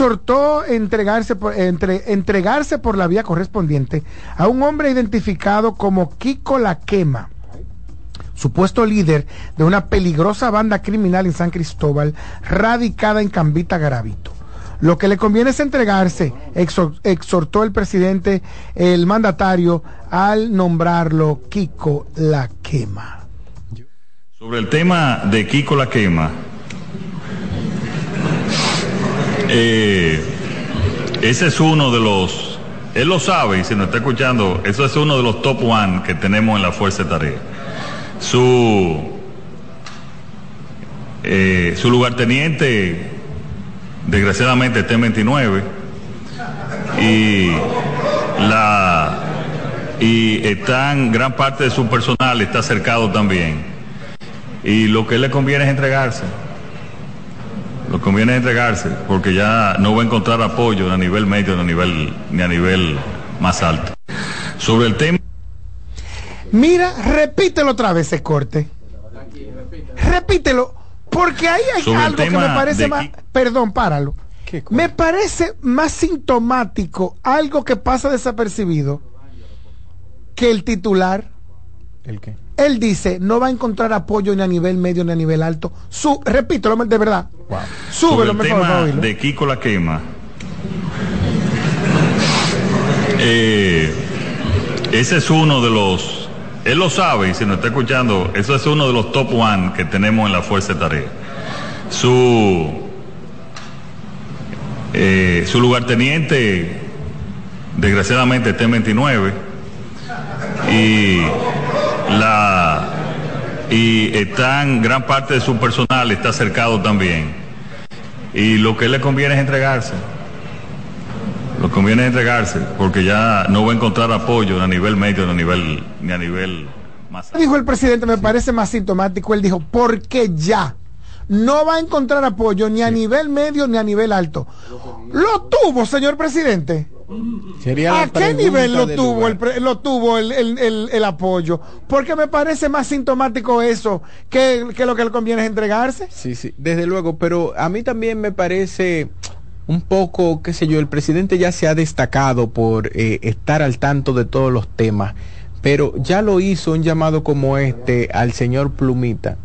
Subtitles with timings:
[0.00, 4.02] exhortó entregarse por, entre, entregarse por la vía correspondiente
[4.34, 7.28] a un hombre identificado como Kiko La Quema,
[8.34, 9.26] supuesto líder
[9.58, 14.32] de una peligrosa banda criminal en San Cristóbal, radicada en Cambita Garavito.
[14.80, 18.40] Lo que le conviene es entregarse, exhortó el presidente,
[18.74, 23.26] el mandatario, al nombrarlo Kiko La Quema.
[24.38, 26.30] Sobre el tema de Kiko La Quema,
[29.52, 30.22] eh,
[31.22, 32.58] ese es uno de los,
[32.94, 36.02] él lo sabe y si nos está escuchando, eso es uno de los top one
[36.04, 37.38] que tenemos en la Fuerza de Tarea.
[38.20, 39.18] Su,
[41.24, 43.10] eh, su lugarteniente,
[44.06, 45.62] desgraciadamente, está en 29
[47.00, 47.50] y
[48.48, 49.18] la
[49.98, 53.62] y están gran parte de su personal está cercado también
[54.64, 56.22] y lo que le conviene es entregarse.
[57.90, 61.64] Lo conviene entregarse, porque ya no va a encontrar apoyo a nivel medio ni a
[61.64, 62.96] nivel, ni a nivel
[63.40, 63.92] más alto.
[64.58, 65.18] Sobre el tema.
[66.52, 68.68] Mira, repítelo otra vez ese corte.
[69.96, 70.74] Repítelo,
[71.10, 73.08] porque ahí hay algo que me parece más.
[73.32, 74.14] Perdón, páralo.
[74.70, 79.00] Me parece más sintomático algo que pasa desapercibido
[80.34, 81.30] que el titular.
[82.04, 82.36] ¿El qué?
[82.60, 85.72] Él dice, no va a encontrar apoyo ni a nivel medio ni a nivel alto.
[85.88, 87.30] Su, repito, de verdad.
[87.48, 87.58] Wow.
[87.90, 89.98] Súbelo, el tema de Kiko La Quema.
[93.18, 93.90] Eh,
[94.92, 96.28] ese es uno de los,
[96.66, 99.72] él lo sabe y si nos está escuchando, eso es uno de los top one
[99.74, 101.08] que tenemos en la Fuerza de Tarea.
[101.88, 102.70] Su,
[104.92, 106.78] eh, su lugarteniente,
[107.78, 109.49] desgraciadamente, está en 29
[110.70, 111.20] y
[112.18, 112.88] la
[113.70, 117.32] y están gran parte de su personal está cercado también.
[118.34, 119.92] Y lo que le conviene es entregarse.
[121.60, 125.32] Lo conviene es entregarse porque ya no va a encontrar apoyo a nivel medio ni
[125.32, 126.68] a nivel ni a nivel
[127.10, 129.34] más dijo el presidente me parece más sintomático.
[129.34, 130.76] Él dijo porque ya
[131.28, 134.46] no va a encontrar apoyo ni a nivel medio ni a nivel alto.
[135.12, 141.60] Lo tuvo señor presidente ¿A qué nivel lo tuvo, el, lo tuvo el, apoyo?
[141.88, 146.08] Porque me parece más sintomático eso que, lo que le conviene es entregarse.
[146.10, 149.08] Sí, sí, desde luego, pero a mí también me parece
[149.66, 153.78] un poco, qué sé yo, el presidente ya se ha destacado por eh, estar al
[153.78, 155.14] tanto de todos los temas,
[155.62, 159.36] pero ya lo hizo un llamado como este al señor Plumita,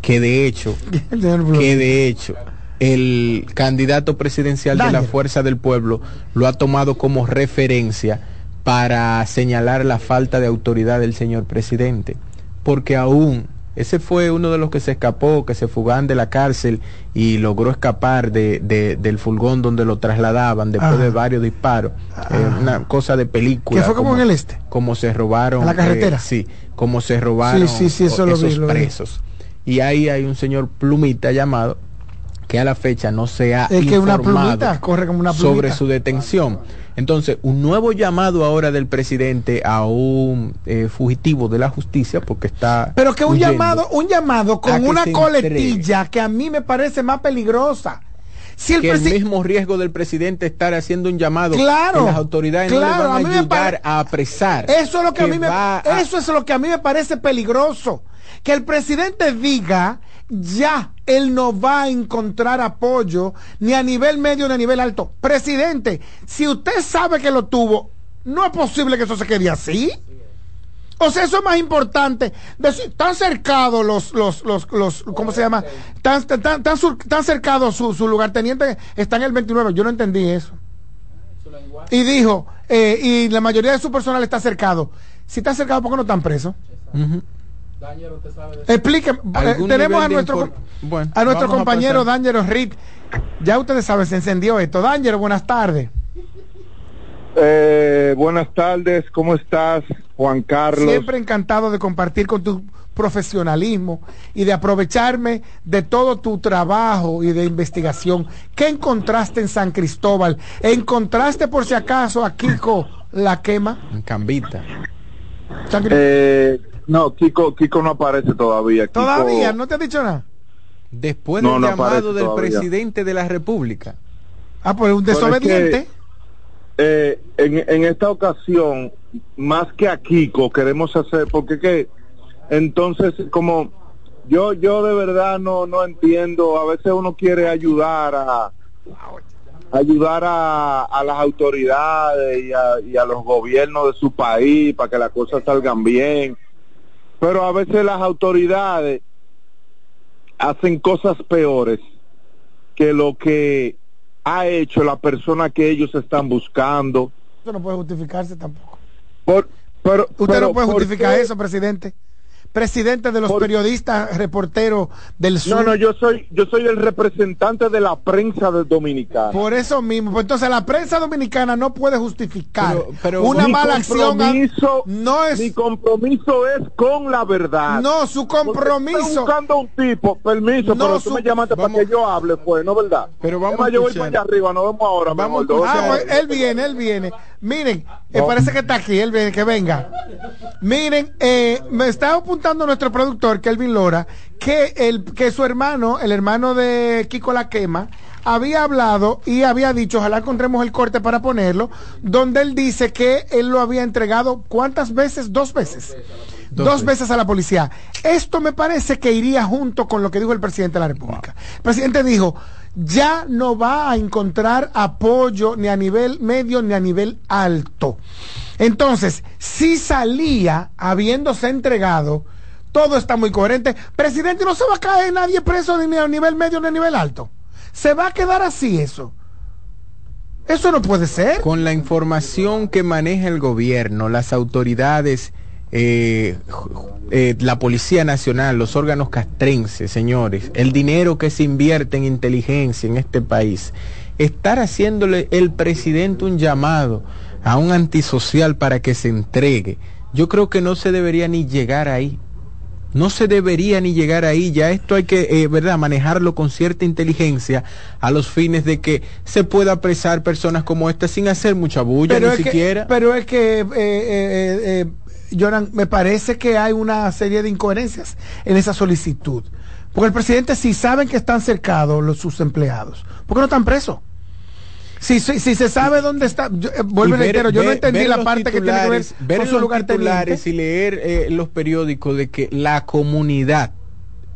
[0.00, 0.76] que de hecho,
[1.10, 2.34] que de hecho,
[2.82, 6.00] el candidato presidencial de la Fuerza del Pueblo
[6.34, 8.20] lo ha tomado como referencia
[8.64, 12.16] para señalar la falta de autoridad del señor presidente.
[12.64, 16.28] Porque aún ese fue uno de los que se escapó, que se fugaban de la
[16.28, 16.80] cárcel
[17.14, 18.58] y logró escapar de,
[19.00, 21.92] del fulgón donde lo trasladaban después de varios disparos.
[22.60, 23.80] una cosa de película.
[23.80, 24.58] ¿Qué fue como, en el este?
[24.68, 25.64] Como se robaron.
[25.64, 26.16] la carretera?
[26.16, 29.20] Eh, sí, como se robaron esos presos.
[29.64, 31.78] Y ahí hay un señor plumita llamado
[32.48, 36.60] que a la fecha no se ha informado corre como una sobre su detención.
[36.96, 42.48] Entonces, un nuevo llamado ahora del presidente a un eh, fugitivo de la justicia, porque
[42.48, 42.92] está.
[42.94, 47.20] Pero que un llamado, un llamado con una coletilla que a mí me parece más
[47.20, 48.02] peligrosa.
[48.54, 52.70] Si el, que el mismo riesgo del presidente estar haciendo un llamado claro, las autoridades
[52.70, 54.70] no le van a, ayudar a apresar.
[54.70, 55.48] Eso es lo que, a mí me,
[56.00, 58.02] eso es lo que a mí me parece peligroso.
[58.42, 60.00] Que el presidente diga
[60.32, 65.12] ya él no va a encontrar apoyo ni a nivel medio ni a nivel alto.
[65.20, 67.90] Presidente, si usted sabe que lo tuvo,
[68.24, 69.92] no es posible que eso se quede así.
[70.98, 72.32] O sea, eso es más importante.
[72.58, 75.64] Decir, tan cercados los, los, los, los, ¿cómo se llama?
[76.00, 79.74] Tan, tan, tan, cercado su, su lugarteniente está en el 29.
[79.74, 80.52] Yo no entendí eso.
[81.90, 84.90] Y dijo, eh, y la mayoría de su personal está cercado.
[85.26, 86.54] Si está cercado, ¿por qué no están presos?
[88.68, 90.52] Explíqueme, eh, tenemos a nuestro,
[91.14, 92.76] a nuestro compañero Dángero Rick.
[93.40, 94.80] Ya ustedes saben, se encendió esto.
[94.80, 95.90] Dángero, buenas tardes.
[97.34, 99.84] Eh, buenas tardes, ¿cómo estás,
[100.16, 100.88] Juan Carlos?
[100.88, 102.62] Siempre encantado de compartir con tu
[102.94, 104.02] profesionalismo
[104.34, 108.26] y de aprovecharme de todo tu trabajo y de investigación.
[108.54, 110.36] ¿Qué encontraste en San Cristóbal?
[110.60, 113.88] ¿Encontraste por si acaso a Kiko la quema?
[113.92, 114.62] En Cambita.
[115.90, 118.86] Eh, no, Kiko, Kiko no aparece todavía.
[118.86, 119.52] ¿Todavía?
[119.52, 120.24] ¿No te ha dicho nada?
[120.90, 123.96] Después del llamado del presidente de la República.
[124.62, 125.88] Ah, pues un desobediente.
[126.78, 128.92] Eh, en, en esta ocasión,
[129.36, 131.88] más que a Kiko, queremos hacer, porque que,
[132.50, 133.70] entonces, como
[134.28, 138.52] yo, yo de verdad no, no entiendo, a veces uno quiere ayudar a,
[139.72, 144.98] ayudar a, las autoridades y a, y a, los gobiernos de su país para que
[144.98, 146.36] las cosas salgan bien.
[147.22, 149.00] Pero a veces las autoridades
[150.38, 151.78] hacen cosas peores
[152.74, 153.76] que lo que
[154.24, 157.12] ha hecho la persona que ellos están buscando.
[157.40, 158.76] Eso no puede justificarse tampoco.
[159.24, 159.48] Por,
[159.84, 161.94] pero, Usted no puede justificar eso, presidente
[162.52, 164.88] presidente de los periodistas, reporteros
[165.18, 165.56] del sur.
[165.56, 169.30] No, no, yo soy, yo soy el representante de la prensa dominicana.
[169.30, 174.18] Por eso mismo, pues entonces la prensa dominicana no puede justificar pero, una mala acción.
[174.86, 177.80] No es mi compromiso es con la verdad.
[177.80, 178.98] No, su compromiso.
[178.98, 182.74] Estoy buscando un tipo, permiso, pero tú me llamaste para que yo hable, pues, ¿no
[182.74, 183.08] verdad?
[183.20, 185.14] Pero vamos a yo voy para allá arriba, nos vemos ahora.
[185.14, 187.12] Vamos ah, pues, él viene, él viene.
[187.40, 188.26] Miren, me oh.
[188.26, 189.90] parece que está aquí, él viene, que venga.
[190.60, 194.06] Miren, eh, me está apuntando nuestro productor, Kelvin Lora,
[194.38, 197.88] que, el, que su hermano, el hermano de Kiko La Quema,
[198.24, 201.70] había hablado y había dicho, ojalá encontremos el corte para ponerlo,
[202.02, 205.32] donde él dice que él lo había entregado, ¿cuántas veces?
[205.32, 205.96] Dos veces.
[206.54, 207.10] Dos, veces.
[207.10, 207.70] a la policía.
[208.02, 211.34] Esto me parece que iría junto con lo que dijo el presidente de la República.
[211.56, 212.34] El presidente dijo,
[212.74, 217.98] ya no va a encontrar apoyo ni a nivel medio ni a nivel alto.
[218.58, 222.24] Entonces, si salía habiéndose entregado,
[222.70, 223.74] todo está muy coherente.
[223.96, 226.94] Presidente, no se va a caer nadie preso ni a nivel medio ni a nivel
[226.94, 227.30] alto.
[227.72, 229.12] Se va a quedar así eso.
[230.48, 231.40] Eso no puede ser.
[231.40, 235.32] Con la información que maneja el gobierno, las autoridades,
[235.72, 236.36] eh,
[237.10, 242.88] eh, la Policía Nacional, los órganos castrenses, señores, el dinero que se invierte en inteligencia
[242.88, 243.72] en este país,
[244.18, 247.02] estar haciéndole el presidente un llamado
[247.42, 249.78] a un antisocial para que se entregue,
[250.12, 252.18] yo creo que no se debería ni llegar ahí.
[252.94, 256.84] No se debería ni llegar ahí, ya esto hay que, eh, ¿verdad?, manejarlo con cierta
[256.84, 257.64] inteligencia
[258.00, 262.20] a los fines de que se pueda apresar personas como esta sin hacer mucha bulla,
[262.20, 262.86] ni siquiera.
[262.86, 264.86] pero es que, eh, eh,
[265.36, 269.44] eh me parece que hay una serie de incoherencias en esa solicitud.
[269.92, 273.64] Porque el presidente, si saben que están cercados los, sus empleados, ¿por qué no están
[273.64, 273.98] presos?
[275.00, 278.22] Si, si, si, se sabe dónde está, yo, eh, vuelvo ver, yo no entendí la
[278.22, 282.16] parte que tiene que ver, ver con su lugar titulares y leer eh, los periódicos
[282.16, 283.72] de que la comunidad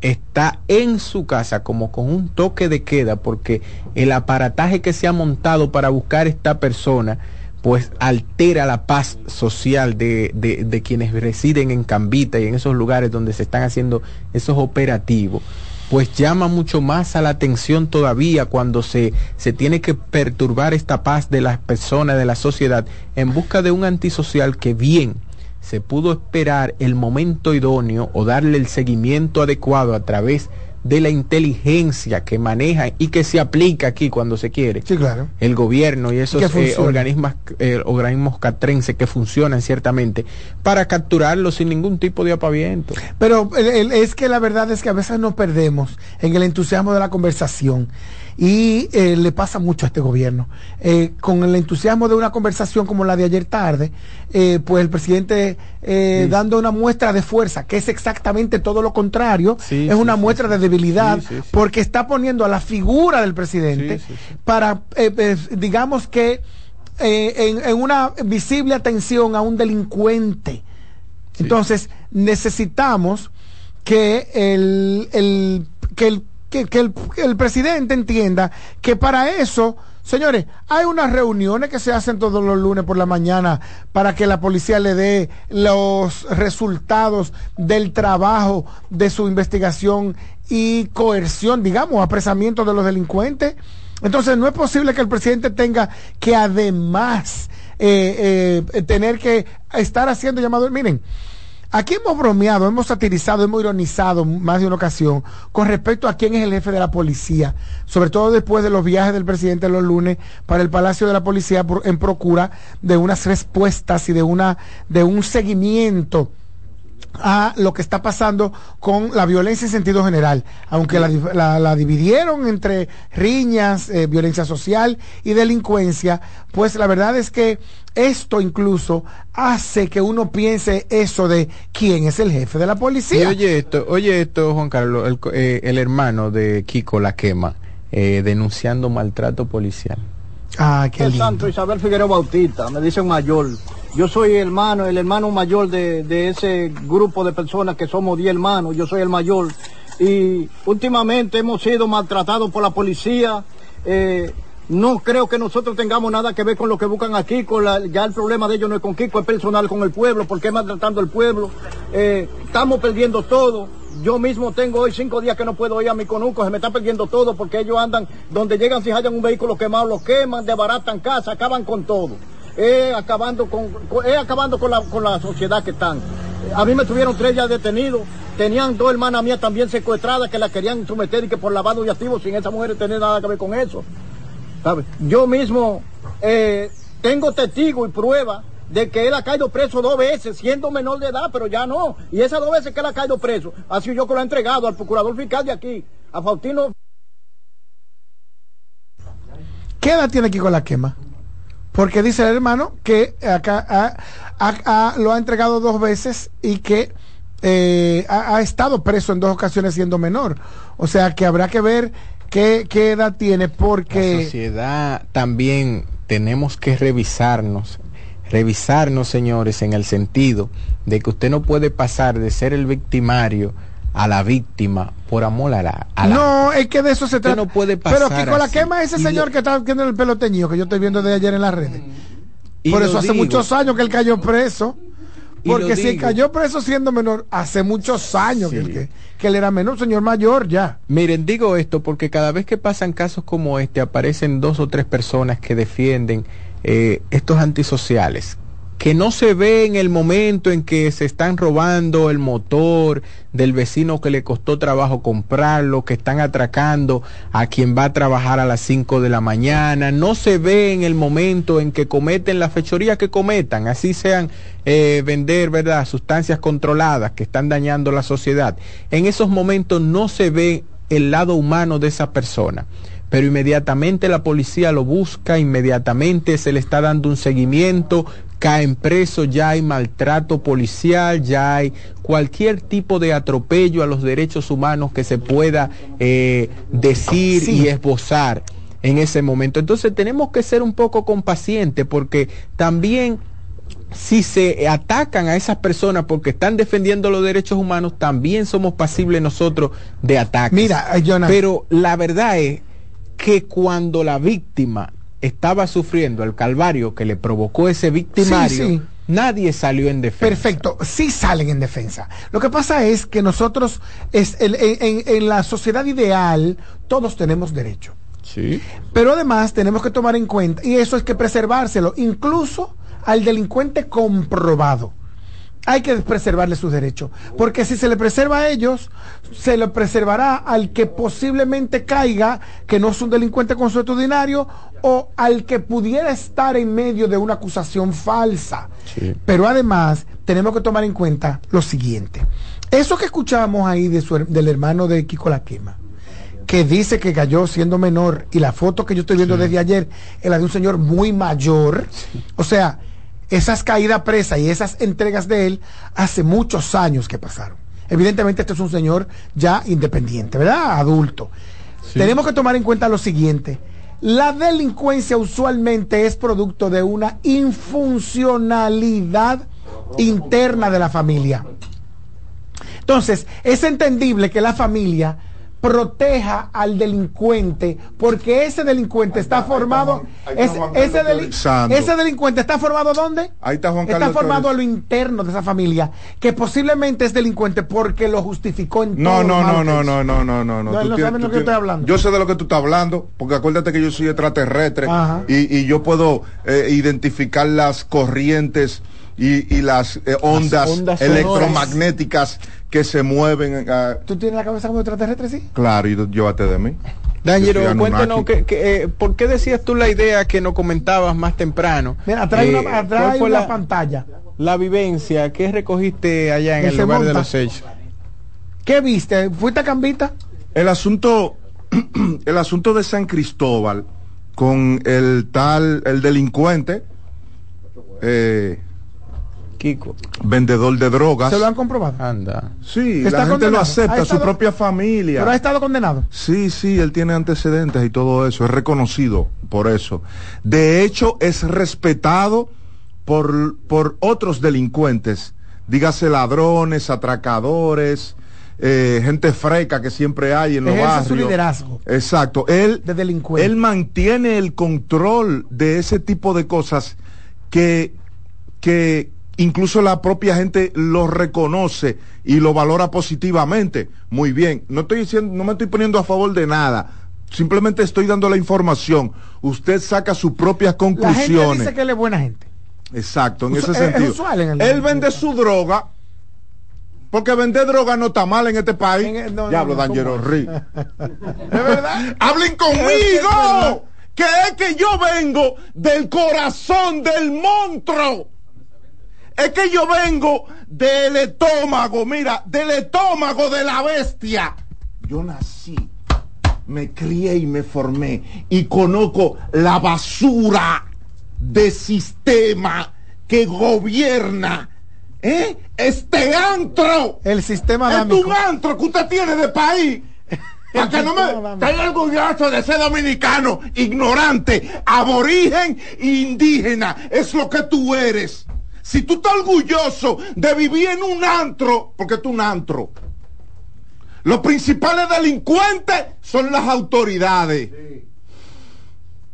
[0.01, 3.61] está en su casa como con un toque de queda porque
[3.95, 7.17] el aparataje que se ha montado para buscar esta persona
[7.61, 13.11] pues altera la paz social de, de, quienes residen en Cambita y en esos lugares
[13.11, 14.01] donde se están haciendo
[14.33, 15.41] esos operativos
[15.89, 21.01] pues llama mucho más a la atención todavía cuando se, se tiene que perturbar esta
[21.01, 25.15] paz de las personas, de la sociedad, en busca de un antisocial que bien
[25.61, 31.01] se pudo esperar el momento idóneo o darle el seguimiento adecuado a través de de
[31.01, 34.81] la inteligencia que maneja y que se aplica aquí cuando se quiere.
[34.85, 35.27] Sí, claro.
[35.39, 40.25] El gobierno y esos eh, organismos, eh, organismos catrenses que funcionan ciertamente
[40.63, 42.93] para capturarlo sin ningún tipo de apaviento.
[43.19, 46.99] Pero es que la verdad es que a veces nos perdemos en el entusiasmo de
[46.99, 47.89] la conversación
[48.37, 50.47] y eh, le pasa mucho a este gobierno.
[50.79, 53.91] Eh, con el entusiasmo de una conversación como la de ayer tarde,
[54.31, 55.57] eh, pues el presidente
[56.29, 60.59] dando una muestra de fuerza, que es exactamente todo lo contrario, es una muestra de
[60.59, 61.19] debilidad,
[61.51, 64.01] porque está poniendo a la figura del presidente
[64.43, 64.81] para,
[65.51, 66.41] digamos que,
[66.99, 70.61] en, en, una visible atención a un delincuente.
[71.39, 73.31] Entonces, necesitamos
[73.85, 78.51] que el, el, que el que, el, presidente entienda
[78.81, 83.05] que para eso, señores, hay unas reuniones que se hacen todos los lunes por la
[83.05, 83.59] mañana
[83.91, 90.15] para que la policía le dé los resultados del trabajo de su investigación
[90.49, 93.55] y coerción, digamos, apresamiento de los delincuentes.
[94.01, 95.89] Entonces no es posible que el presidente tenga
[96.19, 97.49] que además
[97.79, 100.71] eh, eh, tener que estar haciendo llamados.
[100.71, 101.01] Miren,
[101.69, 106.33] Aquí hemos bromeado, hemos satirizado, hemos ironizado más de una ocasión con respecto a quién
[106.33, 107.55] es el jefe de la policía,
[107.85, 111.25] sobre todo después de los viajes del presidente los lunes para el Palacio de la
[111.25, 114.57] Policía en procura de unas respuestas y de una
[114.87, 116.31] de un seguimiento
[117.19, 122.87] a lo que está pasando con la violencia en sentido general, aunque la, dividieron entre
[123.13, 127.59] riñas, eh, violencia social y delincuencia, pues la verdad es que
[127.95, 133.29] esto incluso hace que uno piense eso de quién es el jefe de la policía.
[133.29, 137.55] oye esto, oye esto, Juan Carlos, el, eh, hermano de Kiko La Quema,
[137.91, 139.97] eh, denunciando maltrato policial.
[140.57, 141.23] Ah, qué lindo.
[141.23, 143.47] Santo Isabel Figueroa Bautista, me dicen mayor.
[143.95, 148.75] Yo soy hermano, el hermano mayor de, ese grupo de personas que somos 10 hermanos,
[148.75, 149.47] yo soy el mayor.
[149.99, 153.43] Y últimamente hemos sido maltratados por la policía.
[153.85, 154.31] Eh,
[154.69, 157.85] No creo que nosotros tengamos nada que ver con lo que buscan aquí, con la,
[157.85, 160.47] ya el problema de ellos no es con Kiko, es personal con el pueblo, porque
[160.47, 161.49] es maltratando al pueblo.
[161.93, 163.69] Eh, estamos perdiendo todo.
[164.03, 166.57] Yo mismo tengo hoy cinco días que no puedo ir a mi conuco, se me
[166.57, 170.45] está perdiendo todo porque ellos andan, donde llegan si hallan un vehículo quemado, lo queman,
[170.45, 172.17] desbaratan casa, acaban con todo.
[172.57, 173.69] Es acabando con,
[174.05, 176.01] es acabando con la, con la sociedad que están.
[176.53, 178.01] A mí me tuvieron tres días detenidos,
[178.37, 181.91] tenían dos hermanas mías también secuestradas que la querían someter y que por lavado de
[181.91, 183.83] activos sin esas mujeres tener nada que ver con eso.
[184.99, 185.81] Yo mismo
[186.21, 186.71] eh,
[187.01, 191.07] tengo testigo y prueba de que él ha caído preso dos veces, siendo menor de
[191.07, 191.95] edad, pero ya no.
[192.11, 194.23] Y esas dos veces que él ha caído preso, ha sido yo que lo he
[194.23, 196.73] entregado al procurador fiscal de aquí, a Faustino.
[199.79, 200.95] ¿Qué edad tiene aquí con la quema?
[201.71, 203.95] Porque dice el hermano que acá
[204.97, 206.91] lo ha entregado dos veces y que
[207.43, 210.37] eh, ha, estado preso en dos ocasiones siendo menor.
[210.77, 211.93] O sea que habrá que ver
[212.29, 214.17] qué, qué edad tiene porque...
[214.17, 217.79] La sociedad también tenemos que revisarnos
[218.29, 220.49] revisarnos, señores, en el sentido
[220.85, 223.53] de que usted no puede pasar de ser el victimario
[223.93, 225.87] a la víctima por amor a la.
[226.07, 227.35] no, es que de eso se trata.
[227.35, 228.09] no puede pasar.
[228.09, 230.79] Pero con la quema ese señor que está viendo el pelo teñido, que yo estoy
[230.79, 231.81] viendo de ayer en las redes.
[232.69, 234.77] por eso hace muchos años que él cayó preso.
[235.45, 240.01] Porque si cayó preso siendo menor, hace muchos años que, que, él era menor, señor
[240.01, 240.79] mayor ya.
[240.87, 244.85] Miren, digo esto porque cada vez que pasan casos como este, aparecen dos o tres
[244.85, 246.25] personas que defienden
[246.63, 248.37] eh, estos antisociales,
[248.77, 253.01] que no se ve en el momento en que se están robando el motor
[253.33, 258.39] del vecino que le costó trabajo comprarlo, que están atracando a quien va a trabajar
[258.39, 262.39] a las 5 de la mañana, no se ve en el momento en que cometen
[262.39, 264.29] la fechoría que cometan, así sean
[264.65, 268.57] eh, vender, ¿verdad?, sustancias controladas que están dañando la sociedad.
[268.91, 272.65] En esos momentos no se ve el lado humano de esa persona
[273.09, 278.05] pero inmediatamente la policía lo busca, inmediatamente se le está dando un seguimiento,
[278.39, 284.51] caen presos, ya hay maltrato policial, ya hay cualquier tipo de atropello a los derechos
[284.51, 288.43] humanos que se pueda eh, decir y esbozar
[288.81, 289.59] en ese momento.
[289.59, 293.19] Entonces tenemos que ser un poco compacientes porque también
[293.91, 299.21] si se atacan a esas personas porque están defendiendo los derechos humanos, también somos pasibles
[299.21, 300.53] nosotros de ataques.
[300.53, 300.87] Mira,
[301.27, 302.61] Pero la verdad es
[303.17, 309.89] que cuando la víctima estaba sufriendo el calvario que le provocó ese victimario, nadie salió
[309.89, 310.27] en defensa.
[310.27, 312.09] Perfecto, sí salen en defensa.
[312.31, 313.81] Lo que pasa es que nosotros,
[314.11, 316.57] es, en, la sociedad ideal,
[316.87, 317.93] todos tenemos derecho.
[318.21, 318.61] Sí.
[318.93, 323.87] Pero además tenemos que tomar en cuenta, y eso es que preservárselo, incluso al delincuente
[323.87, 324.93] comprobado
[325.67, 327.11] hay que preservarle sus derechos.
[327.37, 328.89] Porque si se le preserva a ellos,
[329.37, 334.47] se le preservará al que posiblemente caiga, que no es un delincuente consuetudinario,
[334.81, 338.69] o al que pudiera estar en medio de una acusación falsa.
[339.25, 342.25] Pero además, tenemos que tomar en cuenta lo siguiente.
[342.71, 345.77] Eso que escuchamos ahí de del hermano de Kiko La Quema,
[346.45, 349.89] que dice que cayó siendo menor, y la foto que yo estoy viendo desde ayer
[350.21, 351.85] es la de un señor muy mayor.
[352.35, 352.79] O sea,
[353.29, 355.61] esas caídas presa y esas entregas de él
[355.95, 357.57] hace muchos años que pasaron.
[357.89, 360.79] Evidentemente este es un señor ya independiente, ¿verdad?
[360.79, 361.29] Adulto.
[361.93, 363.59] Tenemos que tomar en cuenta lo siguiente.
[364.01, 369.47] La delincuencia usualmente es producto de una infuncionalidad
[369.97, 371.43] interna de la familia.
[372.79, 375.17] Entonces, es entendible que la familia
[375.61, 380.03] proteja al delincuente, porque ese delincuente está formado,
[380.35, 383.31] ese, delincuente está formado ¿dónde?
[383.41, 387.63] Ahí está Juan Está formado a lo interno de esa familia, que posiblemente es delincuente
[387.63, 389.23] porque lo justificó en no, todo.
[389.23, 390.79] No, no, no, no, no, no, no, no, no.
[390.79, 391.87] de lo que estoy hablando.
[391.87, 394.87] Yo sé de lo que tú estás hablando, porque acuérdate que yo soy extraterrestre
[395.27, 398.83] y, y, yo puedo eh, identificar las corrientes
[399.17, 400.69] y, las, eh, ondas,
[401.01, 403.69] electromagnéticas que se mueven.
[403.69, 405.49] Uh, ¿Tú tienes la cabeza como extraterrestre, sí?
[405.53, 406.75] Claro, y llévate de mí.
[407.23, 411.97] Daniel, cuéntanos, que, eh, ¿por qué decías tú la idea que nos comentabas más temprano?
[412.05, 414.05] Mira, atrás eh, una, atrás la, la, pantalla.
[414.37, 417.63] La vivencia, ¿qué recogiste allá en el lugar de los hechos?
[418.63, 419.29] ¿Qué viste?
[419.29, 420.13] ¿Fuiste a Cambita?
[420.53, 421.35] El asunto,
[422.25, 423.85] el asunto de San Cristóbal
[424.35, 426.83] con el tal, el delincuente,
[428.01, 428.59] eh,
[429.57, 429.95] Kiko.
[430.23, 431.31] Vendedor de drogas.
[431.31, 432.03] ¿Se lo han comprobado?
[432.03, 432.51] Anda.
[432.63, 435.21] Sí, la gente lo acepta, su propia familia.
[435.21, 436.05] ¿Pero ha estado condenado?
[436.09, 440.01] Sí, sí, él tiene antecedentes y todo eso, es reconocido por eso.
[440.43, 442.49] De hecho, es respetado
[443.05, 445.33] por, por otros delincuentes,
[445.67, 448.15] dígase ladrones, atracadores,
[448.59, 451.07] eh, gente freca que siempre hay en los barrios.
[451.07, 451.79] su liderazgo.
[451.85, 452.45] Exacto.
[452.47, 453.45] Él, de delincuente.
[453.45, 456.97] él mantiene el control de ese tipo de cosas
[457.49, 457.93] que,
[458.59, 463.89] que incluso la propia gente lo reconoce y lo valora positivamente.
[464.09, 464.63] Muy bien.
[464.67, 466.91] No estoy diciendo, no me estoy poniendo a favor de nada.
[467.31, 469.11] Simplemente estoy dando la información.
[469.41, 471.27] Usted saca sus propias conclusiones.
[471.27, 472.47] La gente dice que él es buena gente.
[472.93, 474.13] Exacto, en ese sentido.
[474.59, 475.87] él vende su droga
[477.09, 479.07] porque vender droga no está mal en este país.
[479.51, 480.45] ya hablo no, Ri.
[480.45, 480.61] ¿De
[481.51, 482.15] verdad?
[482.19, 483.85] ¡Hablen conmigo!
[484.13, 488.27] que es que yo vengo del corazón del monstruo.
[489.37, 494.55] Es que yo vengo del estómago, mira, del estómago de la bestia.
[495.07, 495.75] Yo nací,
[496.65, 500.85] me crié y me formé y conozco la basura
[501.39, 502.93] de sistema
[503.27, 504.69] que gobierna
[505.21, 505.57] ¿Eh?
[505.75, 507.19] Este antro.
[507.23, 510.01] El sistema Es un antro que usted tiene de país.
[510.73, 511.53] Para que no me.
[511.53, 516.95] Estoy orgulloso de ser dominicano, ignorante, aborigen e indígena.
[517.09, 518.45] Es lo que tú eres.
[518.87, 522.91] Si tú estás orgulloso de vivir en un antro, porque tú un antro.
[524.23, 527.69] Los principales delincuentes son las autoridades.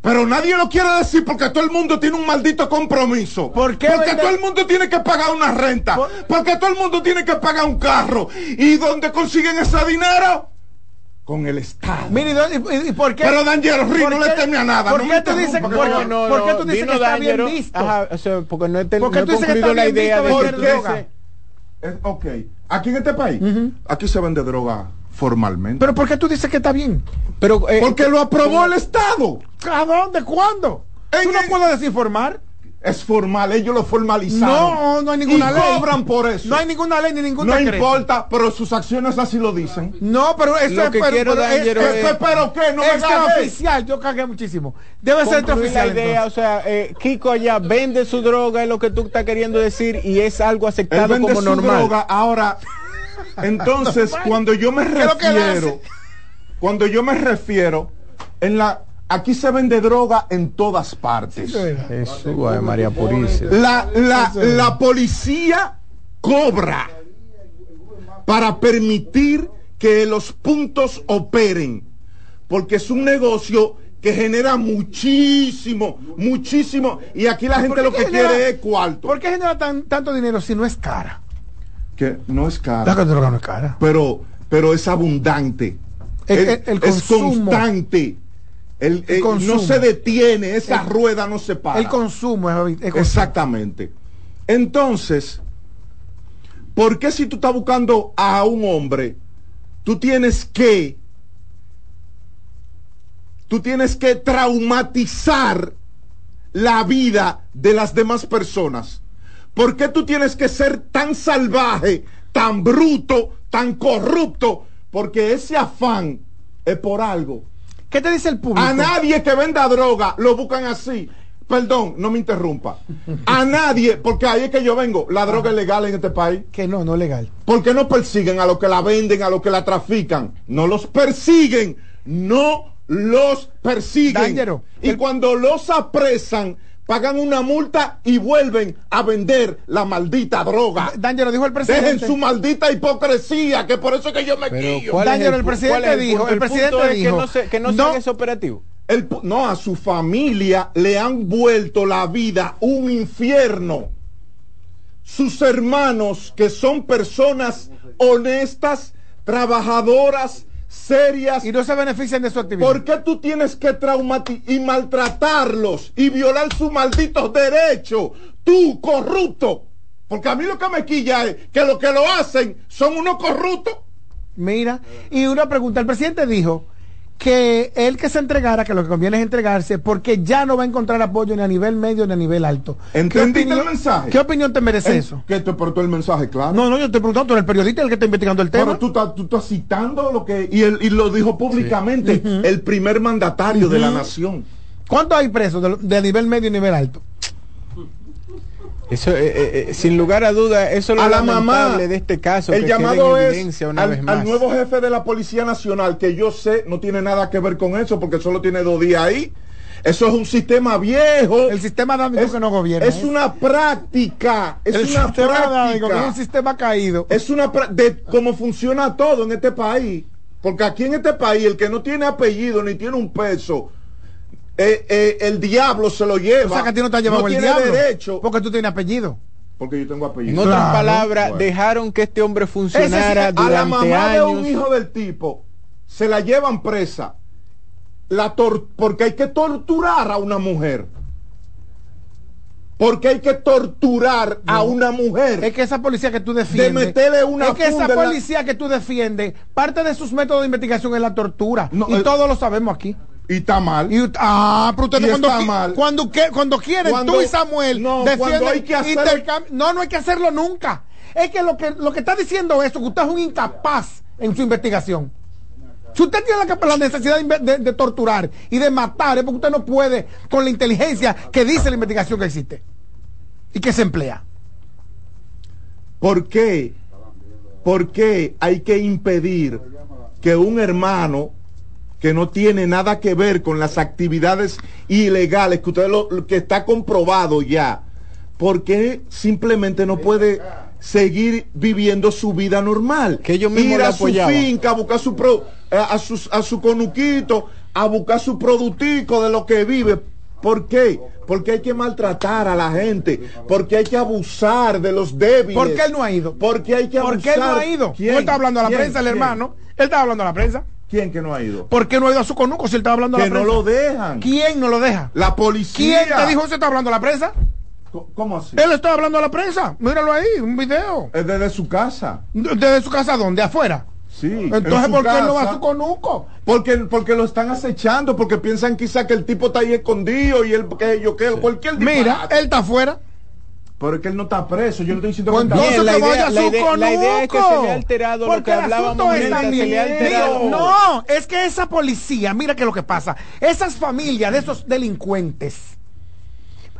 [0.00, 3.52] Pero nadie lo quiere decir porque todo el mundo tiene un maldito compromiso.
[3.52, 6.00] ¿Por qué porque todo el mundo tiene que pagar una renta.
[6.26, 8.26] Porque todo el mundo tiene que pagar un carro.
[8.58, 10.50] ¿Y dónde consiguen ese dinero?
[11.24, 12.10] Con el Estado.
[12.10, 12.34] Mire,
[12.86, 13.24] ¿y, por qué?
[13.24, 14.90] Pero Daniel Ri no le teme a nada.
[14.90, 17.78] ¿Por qué tú dices, porque, por, no, ¿por qué tú dices que está bien visto?
[17.78, 20.20] Ajá, o sea, porque no he, ¿Por qué no tú dices que está la idea
[20.20, 21.06] de droga.
[22.02, 22.26] ok,
[22.68, 23.40] aquí en este país,
[23.88, 25.78] aquí se vende droga formalmente.
[25.78, 27.02] Pero ¿por qué tú dices que está bien?
[27.38, 29.38] Pero, eh, Porque lo aprobó el Estado.
[29.70, 30.22] ¿A dónde?
[30.24, 30.84] ¿Cuándo?
[31.10, 32.40] ¿Tú no puedes desinformar?
[32.84, 34.74] Es formal, ellos lo formalizaron.
[34.74, 35.62] No, no hay ninguna y ley.
[35.74, 36.48] cobran por eso.
[36.48, 39.96] No hay ninguna ley ni ningún No importa, pero sus acciones así lo dicen.
[40.00, 43.02] No, pero eso lo que pero, quiero pero, es, es, pero qué, no es
[43.38, 44.74] oficial, yo cagué muchísimo.
[45.00, 45.88] Debe ser oficial.
[45.88, 49.24] La idea, o sea, eh, Kiko allá vende su droga, es lo que tú estás
[49.24, 51.78] queriendo decir, y es algo aceptado vende como su normal.
[51.78, 52.58] Droga, ahora
[53.38, 55.80] entonces, cuando yo me refiero,
[56.58, 57.90] cuando yo me refiero,
[58.40, 61.54] en la aquí se vende droga en todas partes.
[62.62, 63.50] María Purísima.
[63.50, 65.78] La, la, la policía
[66.20, 66.90] cobra
[68.24, 71.84] para permitir que los puntos operen,
[72.48, 78.50] porque es un negocio que genera muchísimo, muchísimo, y aquí la gente lo que quiere
[78.50, 79.08] es cuarto.
[79.08, 81.20] ¿Por qué genera tanto dinero si no es cara?
[81.96, 82.94] que no es cara.
[82.94, 83.76] La droga no es cara.
[83.80, 85.76] Pero, pero es abundante.
[86.26, 86.48] El,
[86.82, 88.16] es constante.
[88.84, 89.04] El,
[89.46, 91.80] no se detiene, esa rueda no se para.
[91.80, 93.92] El consumo es, Exactamente.
[94.46, 95.40] Entonces,
[96.74, 99.16] ¿por qué si tú estás buscando a un hombre,
[99.84, 100.98] tú tienes que,
[103.48, 105.72] tú tienes que traumatizar
[106.52, 109.00] la vida de las demás personas?
[109.54, 114.66] ¿Por qué tú tienes que ser tan salvaje, tan bruto, tan corrupto?
[114.90, 116.20] Porque ese afán
[116.66, 117.44] es por algo.
[117.94, 118.66] ¿Qué te dice el público?
[118.66, 121.08] A nadie que venda droga lo buscan así.
[121.46, 122.80] Perdón, no me interrumpa.
[123.24, 125.06] A nadie, porque ahí es que yo vengo.
[125.10, 126.40] La droga es legal en este país.
[126.50, 127.30] Que no, no legal.
[127.44, 130.34] ¿Por qué no persiguen a los que la venden, a los que la trafican?
[130.48, 131.76] No los persiguen.
[132.04, 134.60] No los persiguen.
[134.82, 140.92] y cuando los apresan, pagan una multa y vuelven a vender la maldita droga.
[140.96, 141.92] Daniel, dijo el presidente.
[141.92, 145.02] Dejen su maldita hipocresía, que por eso es que yo me quillo.
[145.04, 148.62] Daniel, el, presidente dijo, el, presidente dijo que no, se, es operativo.
[149.22, 153.90] no, a su familia le han vuelto la vida un infierno.
[155.02, 158.94] Sus hermanos, que son personas honestas,
[159.24, 161.44] trabajadoras, serias.
[161.44, 162.66] Y no se benefician de su actividad.
[162.66, 168.10] ¿Por qué tú tienes que traumatizar y maltratarlos y violar sus malditos derechos?
[168.42, 169.64] Tú, corrupto.
[170.08, 173.16] Porque a mí lo que me quilla es que los que lo hacen son unos
[173.16, 173.78] corruptos.
[174.36, 176.66] Mira, y una pregunta, el presidente dijo
[177.18, 180.64] que él que se entregara, que lo que conviene es entregarse, porque ya no va
[180.64, 182.76] a encontrar apoyo ni a nivel medio ni a nivel alto.
[182.92, 184.10] ¿Entendiste el mensaje?
[184.10, 185.22] ¿Qué opinión te merece eso?
[185.26, 186.52] Que te portó el mensaje, claro.
[186.52, 188.66] No, no, yo te pregunto, tú eres el periodista el que está investigando el tema.
[188.66, 190.48] Pero tú, estás, tú estás citando lo que...
[190.50, 194.44] Y, él, y lo dijo públicamente, el primer mandatario de la nación.
[194.86, 197.00] ¿Cuántos hay presos de, de nivel medio y nivel alto?
[198.90, 202.20] Eso, eh, eh, eh, sin lugar a duda, eso es lo la mamá, de este
[202.20, 202.52] caso.
[202.52, 207.00] El llamado es al, nuevo jefe de la Policía Nacional, que yo sé no tiene
[207.00, 209.32] nada que ver con eso, porque solo tiene dos días ahí.
[209.82, 211.50] Eso es un sistema viejo.
[211.50, 212.86] El sistema es, que no gobierna.
[212.86, 214.58] Es, una práctica.
[214.64, 216.00] Es el una práctica.
[216.00, 217.06] es un sistema caído.
[217.10, 220.04] Es una de cómo funciona todo en este país.
[220.40, 223.72] Porque aquí en este país, el que no tiene apellido ni tiene un peso,
[224.56, 226.50] eh, eh, el diablo se lo lleva.
[226.50, 227.72] O sea que a ti no te ha llevado el diablo.
[227.72, 228.20] Derecho.
[228.20, 229.18] Porque tú tienes apellido.
[229.58, 230.42] Porque yo tengo apellido.
[230.42, 234.70] En otras palabras, dejaron que este hombre funcionara durante a la mamá de un hijo
[234.70, 235.44] del tipo
[235.86, 237.14] se la llevan presa
[238.08, 240.86] la porque hay que torturar a una mujer.
[242.76, 245.44] Porque hay que torturar a una mujer.
[245.44, 246.92] Es que esa policía que tú defiendes.
[247.26, 251.00] una Es que esa policía que tú defiendes, parte de sus métodos de investigación es
[251.00, 251.70] la tortura.
[251.72, 252.96] y eh, todos lo sabemos aquí.
[253.28, 253.90] Y está mal.
[253.92, 255.74] Y, ah, pero usted cuando, está mal.
[255.74, 258.04] Cuando, cuando quieren, tú y Samuel no,
[258.46, 259.24] hay que hacer...
[259.50, 260.84] No, no hay que hacerlo nunca.
[261.14, 264.34] Es que lo que, lo que está diciendo esto, que usted es un incapaz en
[264.34, 265.10] su investigación.
[265.94, 270.08] Si usted tiene la, necesidad de, torturar y de matar, es porque usted no puede
[270.28, 272.62] con la inteligencia que dice la investigación que existe
[273.52, 274.24] y que se emplea.
[276.00, 276.74] ¿Por qué?
[277.62, 279.60] ¿Por qué hay que impedir
[280.20, 281.30] que un hermano
[282.04, 286.66] que no tiene nada que ver con las actividades ilegales, que usted lo que está
[286.66, 287.80] comprobado ya,
[288.36, 290.42] ¿por qué simplemente no puede
[290.78, 293.20] seguir viviendo su vida normal.
[293.24, 295.16] Que yo mismo Ir a su finca, a buscar su,
[295.70, 299.98] eh, a, su, a su conuquito, a buscar su productico de lo que vive.
[300.42, 301.00] ¿Por qué?
[301.26, 305.56] Porque hay que maltratar a la gente, porque hay que abusar de los débiles.
[305.56, 306.34] ¿Por qué él no ha ido?
[306.34, 307.14] Porque hay que abusar.
[307.14, 307.94] ¿Por qué él no ha ido?
[307.96, 308.16] ¿Quién?
[308.16, 309.56] está hablando a la prensa, el hermano.
[309.78, 310.64] Él está hablando a la prensa.
[310.88, 311.66] ¿Quién que no ha ido?
[311.66, 313.40] ¿Por qué no ha ido a su conuco si él está hablando a la prensa?
[313.40, 314.20] Que no lo dejan.
[314.20, 315.10] ¿Quién no lo deja?
[315.14, 316.04] La policía.
[316.04, 317.32] ¿Quién te dijo que se está hablando a la prensa?
[318.14, 318.56] ¿Cómo así?
[318.58, 319.76] Él está hablando a la prensa.
[319.78, 321.10] Míralo ahí, un video.
[321.12, 322.22] Es desde su casa.
[322.32, 323.42] ¿Desde su casa dónde?
[323.42, 323.86] ¿Afuera?
[324.08, 324.50] Sí.
[324.52, 326.26] Entonces, ¿por qué no va a su conuco?
[326.44, 330.52] Porque, porque lo están acechando, porque piensan quizá que el tipo está ahí escondido y
[330.52, 332.98] él, que yo, que cualquier Mira, él está afuera.
[333.84, 335.98] Pero es que él no está preso, yo no estoy diciendo pues que está la,
[335.98, 339.30] idea, la, idea, la, idea, es que se le ha alterado lo que hablábamos es
[339.30, 344.66] también, No, es que esa policía, mira que lo que pasa, esas familias de esos
[344.66, 345.76] delincuentes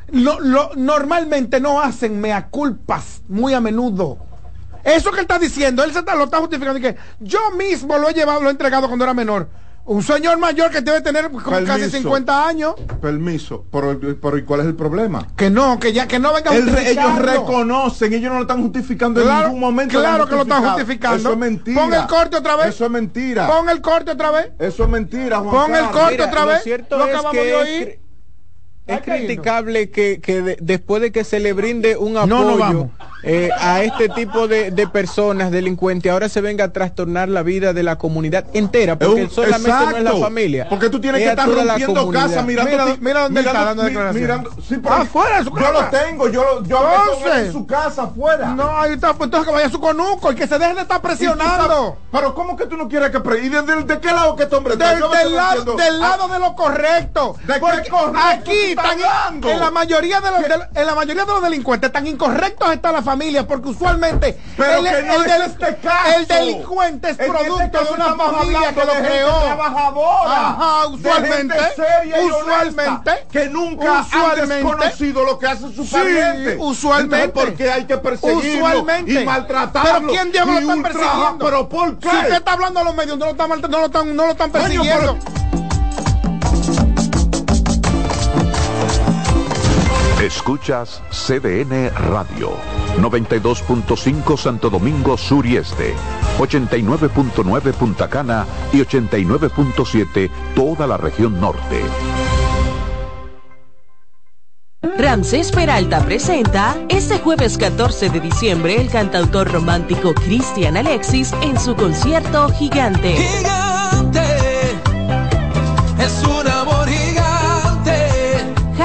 [0.09, 4.19] lo, normalmente no hacen mea culpas muy a menudo.
[4.83, 6.81] Eso que él está diciendo, él se está, lo está justificando.
[6.81, 9.49] que yo mismo lo he llevado, lo he entregado cuando era menor.
[9.87, 11.31] Un señor mayor que debe tener
[11.67, 12.75] casi 50 años.
[13.03, 13.67] Permiso.
[13.71, 13.99] Pero,
[14.47, 15.27] ¿cuál es el problema?
[15.37, 19.29] Que no, que ya que no venga Ellos reconocen, ellos no lo están justificando en
[19.29, 19.99] ningún momento.
[19.99, 21.17] Claro que lo están justificando.
[21.17, 21.83] Eso es mentira.
[21.83, 22.69] Pon el corte otra vez.
[22.69, 23.47] Eso es mentira.
[23.47, 24.53] Pon el corte otra vez.
[24.59, 26.59] Eso es mentira, Juan Pon el corte otra vez.
[26.59, 28.01] Lo cierto es que
[28.87, 32.91] es criticable que, después de que se le brinde un apoyo
[33.27, 37.83] eh, a este tipo de, personas delincuentes, ahora se venga a trastornar la vida de
[37.83, 40.67] la comunidad entera, porque solamente no es la familia.
[40.69, 42.97] Porque tú tienes que estar rompiendo casa mirando.
[43.01, 43.83] Mira, dónde está dando
[44.91, 45.73] afuera de su casa.
[45.73, 46.79] Yo lo tengo, yo, yo
[47.35, 48.55] en su casa afuera.
[48.55, 50.83] No, ahí está, pues entonces que vaya a su conuco y que se deje de
[50.83, 51.97] estar presionando.
[52.13, 54.75] pero ¿cómo que tú no quieres que pre ¿Y de, qué lado que este hombre
[54.75, 54.91] está?
[54.91, 57.37] Del, lado, del lado de lo correcto.
[57.47, 58.13] ¿De qué correcto?
[58.15, 58.77] Aquí
[59.51, 60.41] en la mayoría de los,
[60.75, 63.14] en la mayoría de los delincuentes tan incorrectos está la familia
[63.47, 65.79] porque usualmente el, este
[66.17, 69.43] el, delincuente es producto de una familia que lo creó.
[69.45, 71.55] trabajadora Ajá, usualmente
[72.25, 75.97] usualmente que nunca usualmente, han desconocido lo que hace su sí,
[76.59, 77.29] usualmente.
[77.29, 81.99] porque hay que perseguirlo usualmente, y maltratarlo pero quién diablos lo están persiguiendo pero por
[81.99, 84.25] qué si usted está hablando a los medios no lo están no lo están no
[84.27, 85.19] lo están persiguiendo
[90.27, 92.53] Escuchas CDN Radio,
[92.99, 95.95] 92.5 Santo Domingo Sur y Este,
[96.39, 101.83] 89.9 Punta Cana y 89.7 toda la región norte.
[104.97, 111.75] Ramsés Peralta presenta este jueves 14 de diciembre el cantautor romántico Cristian Alexis en su
[111.77, 113.17] concierto Gigante.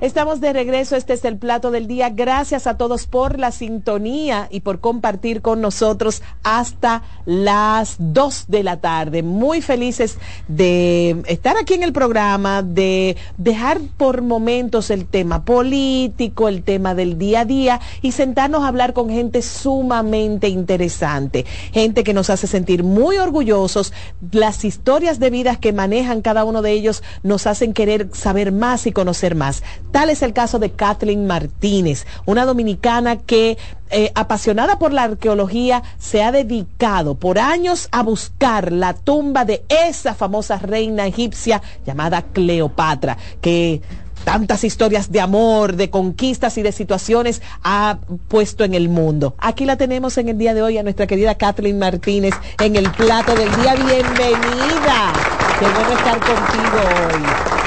[0.00, 2.08] Estamos de regreso, este es el plato del día.
[2.08, 8.62] Gracias a todos por la sintonía y por compartir con nosotros hasta las 2 de
[8.62, 9.24] la tarde.
[9.24, 16.46] Muy felices de estar aquí en el programa, de dejar por momentos el tema político,
[16.46, 22.04] el tema del día a día y sentarnos a hablar con gente sumamente interesante, gente
[22.04, 23.92] que nos hace sentir muy orgullosos.
[24.30, 28.86] Las historias de vidas que manejan cada uno de ellos nos hacen querer saber más
[28.86, 29.64] y conocer más.
[29.92, 33.56] Tal es el caso de Kathleen Martínez, una dominicana que
[33.90, 39.64] eh, apasionada por la arqueología, se ha dedicado por años a buscar la tumba de
[39.68, 43.80] esa famosa reina egipcia llamada Cleopatra, que
[44.24, 47.98] tantas historias de amor, de conquistas y de situaciones ha
[48.28, 49.34] puesto en el mundo.
[49.38, 52.90] Aquí la tenemos en el día de hoy a nuestra querida Kathleen Martínez en el
[52.90, 53.74] plato del día.
[53.74, 55.12] Bienvenida.
[55.58, 57.57] Qué bueno estar contigo hoy